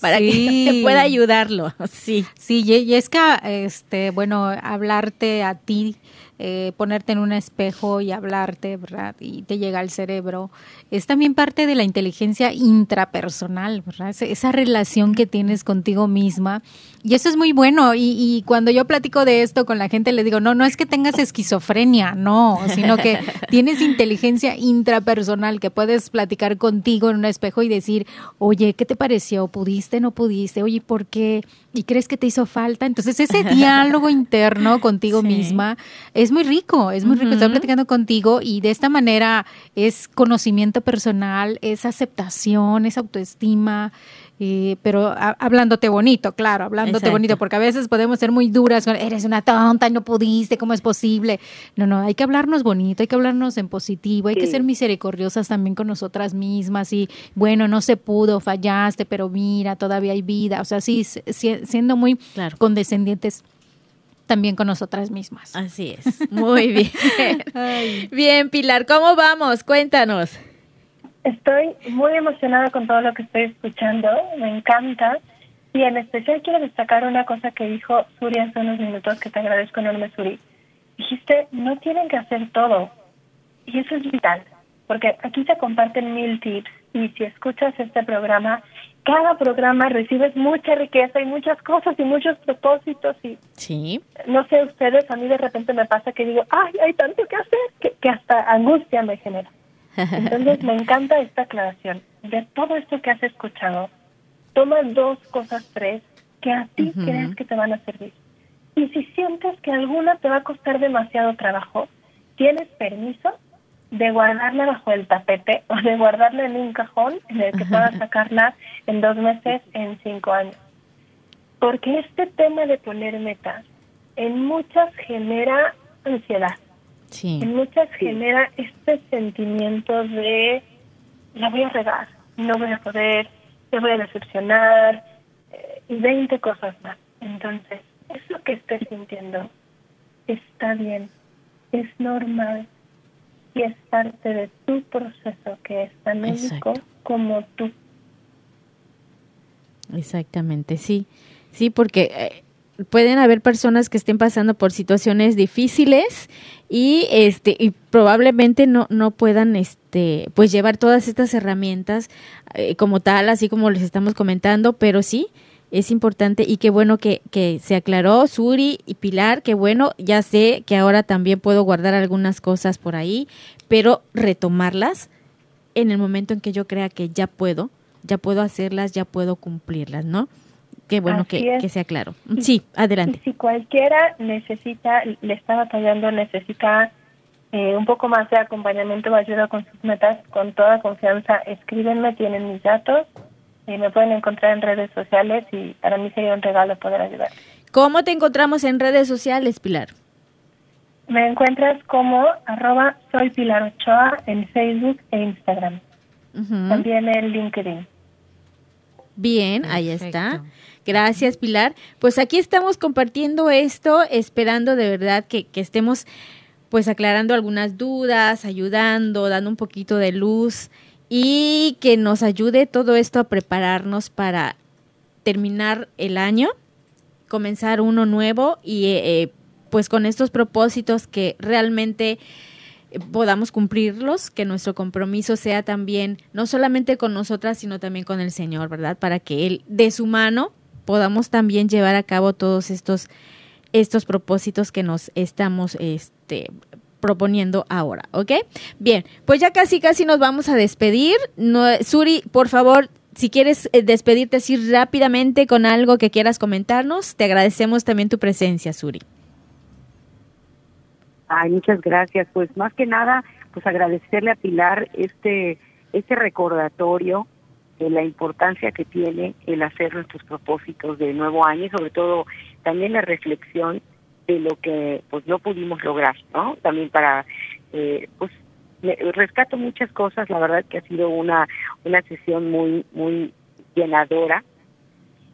para 0.00 0.18
que 0.18 0.80
pueda 0.82 1.00
ayudarlo. 1.00 1.74
Sí. 1.90 2.24
Sí, 2.38 2.62
y 2.64 2.94
es 2.94 3.08
que, 3.08 3.18
este, 3.44 4.10
bueno, 4.10 4.44
hablarte 4.44 5.42
a 5.42 5.54
ti 5.54 5.96
eh, 6.44 6.72
ponerte 6.76 7.12
en 7.12 7.18
un 7.18 7.30
espejo 7.30 8.00
y 8.00 8.10
hablarte, 8.10 8.76
¿verdad? 8.76 9.14
Y 9.20 9.42
te 9.42 9.58
llega 9.58 9.78
al 9.78 9.90
cerebro. 9.90 10.50
Es 10.90 11.06
también 11.06 11.34
parte 11.34 11.68
de 11.68 11.76
la 11.76 11.84
inteligencia 11.84 12.52
intrapersonal, 12.52 13.82
¿verdad? 13.82 14.12
Esa 14.18 14.50
relación 14.50 15.14
que 15.14 15.26
tienes 15.26 15.62
contigo 15.62 16.08
misma. 16.08 16.64
Y 17.04 17.14
eso 17.14 17.28
es 17.28 17.36
muy 17.36 17.52
bueno. 17.52 17.94
Y, 17.94 18.42
cuando 18.44 18.72
yo 18.72 18.86
platico 18.86 19.24
de 19.24 19.42
esto 19.42 19.64
con 19.64 19.78
la 19.78 19.88
gente, 19.88 20.10
le 20.10 20.24
digo, 20.24 20.40
no, 20.40 20.56
no 20.56 20.64
es 20.64 20.76
que 20.76 20.84
tengas 20.84 21.16
esquizofrenia, 21.16 22.16
no, 22.16 22.58
sino 22.74 22.96
que 22.96 23.20
tienes 23.48 23.80
inteligencia 23.80 24.56
intrapersonal, 24.56 25.60
que 25.60 25.70
puedes 25.70 26.10
platicar 26.10 26.58
contigo 26.58 27.08
en 27.10 27.18
un 27.18 27.24
espejo 27.24 27.62
y 27.62 27.68
decir, 27.68 28.04
oye, 28.38 28.74
¿qué 28.74 28.84
te 28.84 28.96
pareció? 28.96 29.46
¿Pudiste, 29.46 30.00
no 30.00 30.10
pudiste? 30.10 30.64
Oye, 30.64 30.80
¿por 30.80 31.06
qué? 31.06 31.44
¿Y 31.74 31.84
crees 31.84 32.06
que 32.06 32.18
te 32.18 32.26
hizo 32.26 32.44
falta? 32.44 32.84
Entonces, 32.86 33.18
ese 33.18 33.44
diálogo 33.54 34.10
interno 34.10 34.80
contigo 34.80 35.22
misma 35.22 35.78
es 36.12 36.30
muy 36.30 36.42
rico, 36.42 36.90
es 36.90 37.04
muy 37.04 37.16
rico. 37.16 37.32
Estar 37.32 37.50
platicando 37.50 37.86
contigo 37.86 38.40
y 38.42 38.60
de 38.60 38.70
esta 38.70 38.88
manera 38.88 39.46
es 39.74 40.08
conocimiento 40.08 40.82
personal, 40.82 41.58
es 41.62 41.86
aceptación, 41.86 42.84
es 42.84 42.98
autoestima, 42.98 43.92
eh, 44.40 44.76
pero 44.82 45.14
hablándote 45.16 45.88
bonito, 45.88 46.32
claro, 46.32 46.64
hablándote 46.64 47.10
bonito, 47.10 47.36
porque 47.36 47.56
a 47.56 47.60
veces 47.60 47.86
podemos 47.86 48.18
ser 48.18 48.32
muy 48.32 48.48
duras, 48.48 48.86
eres 48.86 49.24
una 49.24 49.42
tonta, 49.42 49.88
no 49.88 50.02
pudiste, 50.02 50.58
¿cómo 50.58 50.72
es 50.72 50.80
posible? 50.80 51.38
No, 51.76 51.86
no, 51.86 52.00
hay 52.00 52.14
que 52.14 52.24
hablarnos 52.24 52.62
bonito, 52.62 53.02
hay 53.02 53.06
que 53.06 53.14
hablarnos 53.14 53.56
en 53.58 53.68
positivo, 53.68 54.28
hay 54.28 54.34
que 54.34 54.46
ser 54.46 54.62
misericordiosas 54.62 55.48
también 55.48 55.74
con 55.74 55.86
nosotras 55.86 56.34
mismas 56.34 56.92
y 56.92 57.08
bueno, 57.34 57.68
no 57.68 57.80
se 57.80 57.96
pudo, 57.96 58.40
fallaste, 58.40 59.04
pero 59.04 59.28
mira, 59.28 59.76
todavía 59.76 60.12
hay 60.12 60.22
vida, 60.22 60.60
o 60.60 60.64
sea, 60.64 60.80
sí, 60.80 61.04
siendo 61.04 61.96
muy 61.96 62.18
condescendientes 62.58 63.44
también 64.26 64.56
con 64.56 64.66
nosotras 64.66 65.10
mismas. 65.10 65.54
Así 65.54 65.94
es, 65.98 66.30
muy 66.30 66.72
bien. 66.72 68.10
Bien, 68.10 68.50
Pilar, 68.50 68.86
¿cómo 68.86 69.14
vamos? 69.14 69.62
Cuéntanos. 69.62 70.30
Estoy 71.24 71.76
muy 71.90 72.14
emocionada 72.14 72.70
con 72.70 72.86
todo 72.86 73.00
lo 73.00 73.14
que 73.14 73.22
estoy 73.22 73.42
escuchando, 73.42 74.08
me 74.38 74.56
encanta. 74.56 75.18
Y 75.72 75.82
en 75.82 75.96
especial 75.96 76.42
quiero 76.42 76.60
destacar 76.60 77.04
una 77.04 77.24
cosa 77.24 77.50
que 77.52 77.64
dijo 77.64 78.04
Suri 78.18 78.38
hace 78.38 78.58
unos 78.58 78.78
minutos, 78.78 79.20
que 79.20 79.30
te 79.30 79.40
agradezco 79.40 79.80
enorme, 79.80 80.10
Suri. 80.14 80.38
Dijiste, 80.98 81.46
no 81.52 81.78
tienen 81.78 82.08
que 82.08 82.16
hacer 82.16 82.50
todo. 82.50 82.90
Y 83.66 83.78
eso 83.78 83.94
es 83.94 84.02
vital, 84.10 84.42
porque 84.86 85.16
aquí 85.22 85.44
se 85.44 85.56
comparten 85.56 86.14
mil 86.14 86.40
tips 86.40 86.70
y 86.92 87.08
si 87.10 87.24
escuchas 87.24 87.72
este 87.78 88.02
programa, 88.02 88.62
cada 89.04 89.38
programa 89.38 89.88
recibes 89.88 90.36
mucha 90.36 90.74
riqueza 90.74 91.20
y 91.20 91.24
muchas 91.24 91.60
cosas 91.62 91.94
y 91.98 92.02
muchos 92.02 92.36
propósitos 92.38 93.16
y 93.22 93.38
sí. 93.52 94.00
no 94.26 94.46
sé 94.48 94.62
ustedes, 94.64 95.10
a 95.10 95.16
mí 95.16 95.26
de 95.28 95.38
repente 95.38 95.72
me 95.72 95.86
pasa 95.86 96.12
que 96.12 96.24
digo, 96.24 96.44
ay, 96.50 96.72
hay 96.84 96.92
tanto 96.94 97.24
que 97.26 97.36
hacer 97.36 97.58
que, 97.80 97.92
que 98.00 98.08
hasta 98.10 98.40
angustia 98.52 99.02
me 99.02 99.16
genera. 99.16 99.50
Entonces 99.96 100.62
me 100.62 100.74
encanta 100.74 101.18
esta 101.20 101.42
aclaración. 101.42 102.02
De 102.22 102.46
todo 102.54 102.76
esto 102.76 103.00
que 103.02 103.10
has 103.10 103.22
escuchado, 103.22 103.90
toma 104.52 104.82
dos 104.82 105.18
cosas, 105.28 105.68
tres, 105.74 106.02
que 106.40 106.52
a 106.52 106.68
ti 106.74 106.92
crees 106.92 107.34
que 107.34 107.44
te 107.44 107.54
van 107.54 107.72
a 107.72 107.78
servir. 107.84 108.12
Y 108.74 108.88
si 108.88 109.04
sientes 109.14 109.60
que 109.60 109.70
alguna 109.70 110.16
te 110.16 110.28
va 110.28 110.36
a 110.36 110.44
costar 110.44 110.78
demasiado 110.78 111.34
trabajo, 111.36 111.88
tienes 112.36 112.68
permiso 112.78 113.32
de 113.90 114.10
guardarla 114.10 114.66
bajo 114.66 114.90
el 114.92 115.06
tapete 115.06 115.62
o 115.68 115.76
de 115.76 115.96
guardarla 115.98 116.46
en 116.46 116.56
un 116.56 116.72
cajón 116.72 117.20
en 117.28 117.42
el 117.42 117.52
que 117.52 117.66
puedas 117.66 117.94
sacarla 117.98 118.54
en 118.86 119.02
dos 119.02 119.16
meses, 119.16 119.60
en 119.74 119.98
cinco 120.02 120.32
años. 120.32 120.56
Porque 121.58 122.00
este 122.00 122.26
tema 122.28 122.66
de 122.66 122.78
poner 122.78 123.18
metas 123.20 123.64
en 124.16 124.46
muchas 124.46 124.94
genera 125.06 125.74
ansiedad. 126.04 126.56
En 127.22 127.54
muchas 127.54 127.90
genera 127.98 128.50
este 128.56 129.00
sentimiento 129.10 130.04
de 130.04 130.62
la 131.34 131.48
voy 131.50 131.62
a 131.62 131.68
regar, 131.68 132.08
no 132.36 132.54
voy 132.58 132.72
a 132.72 132.78
poder, 132.78 133.28
me 133.70 133.80
voy 133.80 133.90
a 133.90 133.98
decepcionar 133.98 135.04
eh, 135.52 135.82
y 135.88 135.96
20 135.96 136.38
cosas 136.40 136.74
más. 136.82 136.96
Entonces, 137.20 137.80
eso 138.08 138.42
que 138.44 138.54
estés 138.54 138.82
sintiendo 138.88 139.50
está 140.26 140.74
bien, 140.74 141.08
es 141.72 141.88
normal 141.98 142.66
y 143.54 143.62
es 143.62 143.76
parte 143.90 144.28
de 144.28 144.50
tu 144.66 144.82
proceso 144.84 145.58
que 145.62 145.84
es 145.84 145.92
tan 146.04 146.24
único 146.24 146.74
como 147.02 147.44
tú. 147.56 147.70
Exactamente, 149.94 150.78
sí, 150.78 151.06
sí, 151.50 151.68
porque 151.70 152.10
eh, 152.14 152.44
pueden 152.88 153.18
haber 153.18 153.40
personas 153.40 153.88
que 153.88 153.96
estén 153.96 154.18
pasando 154.18 154.54
por 154.54 154.72
situaciones 154.72 155.36
difíciles 155.36 156.28
y 156.68 157.06
este 157.10 157.56
y 157.58 157.70
probablemente 157.90 158.66
no 158.66 158.86
no 158.90 159.10
puedan 159.10 159.56
este 159.56 160.30
pues 160.34 160.52
llevar 160.52 160.76
todas 160.76 161.08
estas 161.08 161.34
herramientas 161.34 162.08
eh, 162.54 162.76
como 162.76 163.00
tal 163.00 163.28
así 163.28 163.48
como 163.48 163.70
les 163.70 163.82
estamos 163.82 164.14
comentando 164.14 164.72
pero 164.72 165.02
sí 165.02 165.28
es 165.72 165.90
importante 165.90 166.44
y 166.46 166.58
qué 166.58 166.68
bueno 166.68 166.98
que, 166.98 167.22
que 167.30 167.58
se 167.58 167.74
aclaró 167.74 168.26
Suri 168.26 168.80
y 168.84 168.94
Pilar, 168.94 169.42
qué 169.42 169.54
bueno, 169.54 169.92
ya 169.96 170.20
sé 170.20 170.62
que 170.66 170.76
ahora 170.76 171.02
también 171.02 171.40
puedo 171.40 171.62
guardar 171.62 171.94
algunas 171.94 172.42
cosas 172.42 172.76
por 172.76 172.94
ahí, 172.94 173.26
pero 173.68 174.02
retomarlas 174.12 175.08
en 175.74 175.90
el 175.90 175.96
momento 175.96 176.34
en 176.34 176.40
que 176.42 176.52
yo 176.52 176.66
crea 176.66 176.90
que 176.90 177.08
ya 177.08 177.26
puedo, 177.26 177.70
ya 178.02 178.18
puedo 178.18 178.42
hacerlas, 178.42 178.92
ya 178.92 179.06
puedo 179.06 179.36
cumplirlas, 179.36 180.04
¿no? 180.04 180.28
Qué 180.92 181.00
bueno 181.00 181.24
que, 181.24 181.56
que, 181.58 181.68
sea 181.70 181.84
claro. 181.84 182.14
Sí, 182.40 182.60
adelante. 182.76 183.18
si 183.24 183.32
cualquiera 183.32 184.14
necesita, 184.18 185.02
le 185.22 185.32
está 185.32 185.56
batallando, 185.56 186.12
necesita 186.12 186.92
eh, 187.50 187.74
un 187.74 187.86
poco 187.86 188.08
más 188.08 188.28
de 188.28 188.36
acompañamiento 188.36 189.10
o 189.10 189.14
ayuda 189.14 189.48
con 189.48 189.64
sus 189.64 189.82
metas, 189.82 190.18
con 190.28 190.52
toda 190.52 190.82
confianza, 190.82 191.36
escríbenme, 191.46 192.12
tienen 192.12 192.52
mis 192.52 192.62
datos, 192.62 193.06
y 193.66 193.78
me 193.78 193.90
pueden 193.90 194.12
encontrar 194.12 194.52
en 194.52 194.60
redes 194.60 194.90
sociales 194.94 195.46
y 195.50 195.72
para 195.80 195.96
mí 195.96 196.10
sería 196.10 196.34
un 196.34 196.42
regalo 196.42 196.76
poder 196.76 197.00
ayudar. 197.00 197.28
¿Cómo 197.70 198.04
te 198.04 198.10
encontramos 198.10 198.62
en 198.62 198.78
redes 198.78 199.08
sociales, 199.08 199.60
Pilar? 199.60 199.88
Me 201.08 201.26
encuentras 201.26 201.82
como 201.84 202.26
arroba 202.44 202.96
soy 203.10 203.30
Pilar 203.30 203.62
Ochoa 203.62 204.18
en 204.26 204.46
Facebook 204.48 205.00
e 205.10 205.22
Instagram. 205.22 205.80
También 206.68 207.08
en 207.08 207.30
LinkedIn. 207.30 207.86
Bien, 209.16 209.64
ahí 209.66 209.90
está. 209.90 210.42
Gracias, 210.84 211.36
Pilar. 211.36 211.74
Pues 211.98 212.18
aquí 212.18 212.38
estamos 212.38 212.76
compartiendo 212.76 213.50
esto, 213.50 214.02
esperando 214.10 214.74
de 214.74 214.90
verdad 214.90 215.24
que, 215.26 215.46
estemos 215.54 216.06
pues 216.68 216.88
aclarando 216.88 217.34
algunas 217.34 217.76
dudas, 217.76 218.44
ayudando, 218.44 219.28
dando 219.28 219.50
un 219.50 219.56
poquito 219.56 219.98
de 219.98 220.10
luz 220.10 220.70
y 221.08 221.76
que 221.80 221.96
nos 221.96 222.22
ayude 222.22 222.66
todo 222.66 222.96
esto 222.96 223.20
a 223.20 223.24
prepararnos 223.24 224.08
para 224.08 224.56
terminar 225.22 225.88
el 225.98 226.16
año, 226.16 226.48
comenzar 227.28 227.80
uno 227.80 228.06
nuevo 228.06 228.58
y 228.62 228.86
eh, 228.86 229.32
pues 229.70 229.88
con 229.88 230.06
estos 230.06 230.30
propósitos 230.30 231.06
que 231.06 231.36
realmente 231.38 232.18
podamos 233.12 233.52
cumplirlos, 233.52 234.30
que 234.30 234.44
nuestro 234.44 234.74
compromiso 234.74 235.36
sea 235.36 235.62
también 235.62 236.18
no 236.32 236.46
solamente 236.46 236.96
con 236.96 237.14
nosotras, 237.14 237.58
sino 237.58 237.78
también 237.78 238.04
con 238.04 238.20
el 238.20 238.32
Señor, 238.32 238.68
¿verdad? 238.68 238.98
Para 238.98 239.18
que 239.18 239.46
Él 239.46 239.62
de 239.66 239.90
su 239.90 240.06
mano 240.06 240.52
podamos 240.84 241.30
también 241.30 241.68
llevar 241.68 241.94
a 241.94 242.02
cabo 242.02 242.32
todos 242.32 242.70
estos, 242.70 243.08
estos 243.72 244.04
propósitos 244.04 244.72
que 244.72 244.82
nos 244.82 245.10
estamos 245.14 245.76
este, 245.80 246.48
proponiendo 247.00 247.64
ahora, 247.68 248.04
¿ok? 248.12 248.32
Bien, 248.78 249.04
pues 249.24 249.40
ya 249.40 249.50
casi 249.52 249.80
casi 249.80 250.04
nos 250.04 250.18
vamos 250.18 250.48
a 250.48 250.54
despedir. 250.54 251.16
No, 251.36 251.64
Suri, 251.82 252.22
por 252.30 252.48
favor, 252.48 252.88
si 253.14 253.28
quieres 253.28 253.68
eh, 253.72 253.82
despedirte 253.82 254.38
así 254.38 254.56
rápidamente 254.70 255.46
con 255.46 255.66
algo 255.66 255.98
que 255.98 256.10
quieras 256.10 256.38
comentarnos, 256.38 257.16
te 257.16 257.24
agradecemos 257.24 257.84
también 257.84 258.08
tu 258.08 258.18
presencia, 258.18 258.72
Suri. 258.72 259.00
Ay, 261.28 261.50
muchas 261.50 261.80
gracias. 261.80 262.28
Pues 262.32 262.54
más 262.56 262.72
que 262.74 262.86
nada, 262.86 263.24
pues 263.52 263.66
agradecerle 263.66 264.30
a 264.30 264.36
Pilar 264.36 264.88
este 264.94 265.58
este 265.92 266.14
recordatorio 266.14 267.26
de 267.82 267.90
la 267.90 268.02
importancia 268.02 268.70
que 268.70 268.84
tiene 268.84 269.34
el 269.46 269.62
hacer 269.62 269.92
nuestros 269.94 270.22
propósitos 270.24 270.98
de 270.98 271.12
nuevo 271.12 271.44
año 271.44 271.64
y 271.64 271.70
sobre 271.70 271.90
todo 271.90 272.26
también 272.62 272.92
la 272.92 273.00
reflexión 273.00 273.82
de 274.28 274.38
lo 274.38 274.56
que 274.60 275.02
pues 275.10 275.26
no 275.26 275.40
pudimos 275.40 275.82
lograr, 275.82 276.14
¿no? 276.32 276.56
También 276.62 276.90
para 276.90 277.26
eh, 277.72 278.08
pues 278.18 278.30
rescato 279.14 279.56
muchas 279.56 279.90
cosas, 279.92 280.30
la 280.30 280.38
verdad 280.38 280.64
que 280.64 280.78
ha 280.78 280.82
sido 280.82 281.08
una 281.08 281.48
una 281.84 282.02
sesión 282.02 282.50
muy 282.50 282.84
muy 282.92 283.32
llenadora 283.74 284.44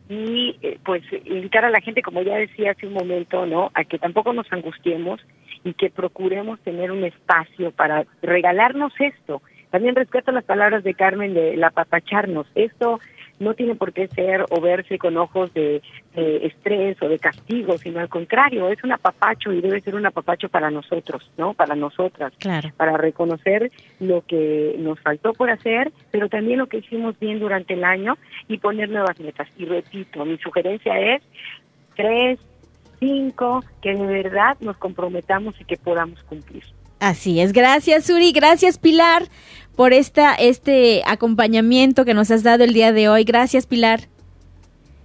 y 0.09 0.57
eh, 0.62 0.78
pues 0.84 1.03
invitar 1.24 1.66
a 1.66 1.70
la 1.70 1.80
gente 1.80 2.01
como 2.01 2.22
ya 2.22 2.36
decía 2.36 2.70
hace 2.70 2.86
un 2.86 2.94
momento, 2.94 3.44
¿no? 3.44 3.70
A 3.74 3.84
que 3.84 3.99
tampoco 3.99 4.32
nos 4.32 4.51
angustiemos 4.51 5.20
y 5.64 5.74
que 5.74 5.90
procuremos 5.90 6.59
tener 6.61 6.90
un 6.92 7.05
espacio 7.05 7.72
para 7.72 8.07
regalarnos 8.22 8.92
esto. 8.99 9.42
También 9.70 9.94
respeto 9.94 10.32
las 10.32 10.44
palabras 10.44 10.84
de 10.84 10.94
Carmen 10.94 11.34
de 11.34 11.56
la 11.56 11.70
papacharnos. 11.70 12.46
Esto 12.54 13.00
no 13.40 13.54
tiene 13.54 13.74
por 13.74 13.92
qué 13.92 14.08
ser 14.08 14.44
o 14.50 14.60
verse 14.60 14.98
con 14.98 15.16
ojos 15.16 15.52
de, 15.54 15.82
estrés 16.14 17.00
o 17.02 17.08
de 17.08 17.18
castigo, 17.18 17.78
sino 17.78 18.00
al 18.00 18.08
contrario, 18.08 18.68
es 18.68 18.82
un 18.82 18.92
apapacho 18.92 19.52
y 19.52 19.60
debe 19.60 19.80
ser 19.80 19.94
un 19.94 20.06
apapacho 20.06 20.48
para 20.48 20.70
nosotros, 20.70 21.30
¿no? 21.36 21.54
Para 21.54 21.76
nosotras, 21.76 22.32
claro. 22.38 22.70
para 22.76 22.96
reconocer 22.96 23.70
lo 24.00 24.22
que 24.22 24.74
nos 24.78 24.98
faltó 25.00 25.32
por 25.32 25.50
hacer, 25.50 25.92
pero 26.10 26.28
también 26.28 26.58
lo 26.58 26.66
que 26.66 26.78
hicimos 26.78 27.18
bien 27.20 27.38
durante 27.38 27.74
el 27.74 27.84
año 27.84 28.18
y 28.48 28.58
poner 28.58 28.90
nuevas 28.90 29.20
metas. 29.20 29.48
Y 29.56 29.64
repito, 29.64 30.24
mi 30.24 30.38
sugerencia 30.38 30.98
es 30.98 31.22
tres, 31.94 32.40
cinco, 32.98 33.62
que 33.80 33.94
de 33.94 34.06
verdad 34.06 34.56
nos 34.60 34.76
comprometamos 34.76 35.60
y 35.60 35.64
que 35.64 35.76
podamos 35.76 36.22
cumplir. 36.24 36.64
Así 37.01 37.40
es, 37.40 37.53
gracias 37.53 38.11
Uri, 38.11 38.32
gracias 38.32 38.78
Pilar 38.78 39.24
por 39.78 39.92
esta, 39.92 40.34
este 40.34 41.03
acompañamiento 41.07 42.05
que 42.05 42.12
nos 42.12 42.32
has 42.32 42.42
dado 42.42 42.64
el 42.64 42.72
día 42.72 42.90
de 42.92 43.09
hoy. 43.09 43.22
Gracias 43.22 43.64
Pilar. 43.64 44.01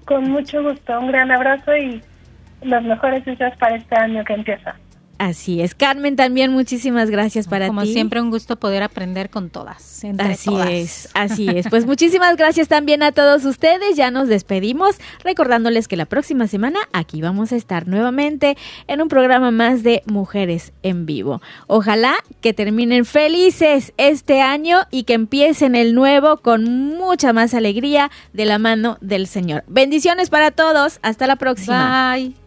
Con 0.05 0.31
mucho 0.31 0.63
gusto, 0.63 0.99
un 0.99 1.11
gran 1.11 1.31
abrazo 1.31 1.77
y 1.77 2.01
los 2.63 2.83
mejores 2.83 3.23
deseos 3.23 3.55
para 3.57 3.75
este 3.75 3.95
año 3.95 4.23
que 4.25 4.33
empieza. 4.33 4.75
Así 5.19 5.61
es. 5.61 5.75
Carmen, 5.75 6.15
también 6.15 6.51
muchísimas 6.51 7.09
gracias 7.09 7.47
para 7.47 7.67
Como 7.67 7.83
ti. 7.83 7.93
siempre, 7.93 8.19
un 8.19 8.29
gusto 8.29 8.57
poder 8.57 8.83
aprender 8.83 9.29
con 9.29 9.49
todas. 9.49 10.03
Entre 10.03 10.33
Así 10.33 10.49
todas. 10.49 10.69
es, 10.69 11.09
así 11.13 11.47
es. 11.49 11.67
Pues 11.69 11.85
muchísimas 11.85 12.35
gracias 12.35 12.67
también 12.67 13.03
a 13.03 13.11
todos 13.11 13.45
ustedes. 13.45 13.95
Ya 13.95 14.11
nos 14.11 14.27
despedimos 14.27 14.97
recordándoles 15.23 15.87
que 15.87 15.95
la 15.95 16.05
próxima 16.05 16.47
semana 16.47 16.79
aquí 16.93 17.21
vamos 17.21 17.51
a 17.51 17.55
estar 17.55 17.87
nuevamente 17.87 18.57
en 18.87 19.01
un 19.01 19.07
programa 19.07 19.51
más 19.51 19.83
de 19.83 20.01
Mujeres 20.05 20.73
en 20.81 21.05
Vivo. 21.05 21.41
Ojalá 21.67 22.15
que 22.41 22.53
terminen 22.53 23.05
felices 23.05 23.93
este 23.97 24.41
año 24.41 24.79
y 24.91 25.03
que 25.03 25.13
empiecen 25.13 25.75
el 25.75 25.95
nuevo 25.95 26.37
con 26.37 26.63
mucha 26.97 27.33
más 27.33 27.53
alegría 27.53 28.11
de 28.33 28.45
la 28.45 28.57
mano 28.57 28.97
del 28.99 29.27
Señor. 29.27 29.63
Bendiciones 29.67 30.29
para 30.29 30.51
todos. 30.51 30.99
Hasta 31.01 31.27
la 31.27 31.35
próxima. 31.37 32.13
Bye. 32.15 32.42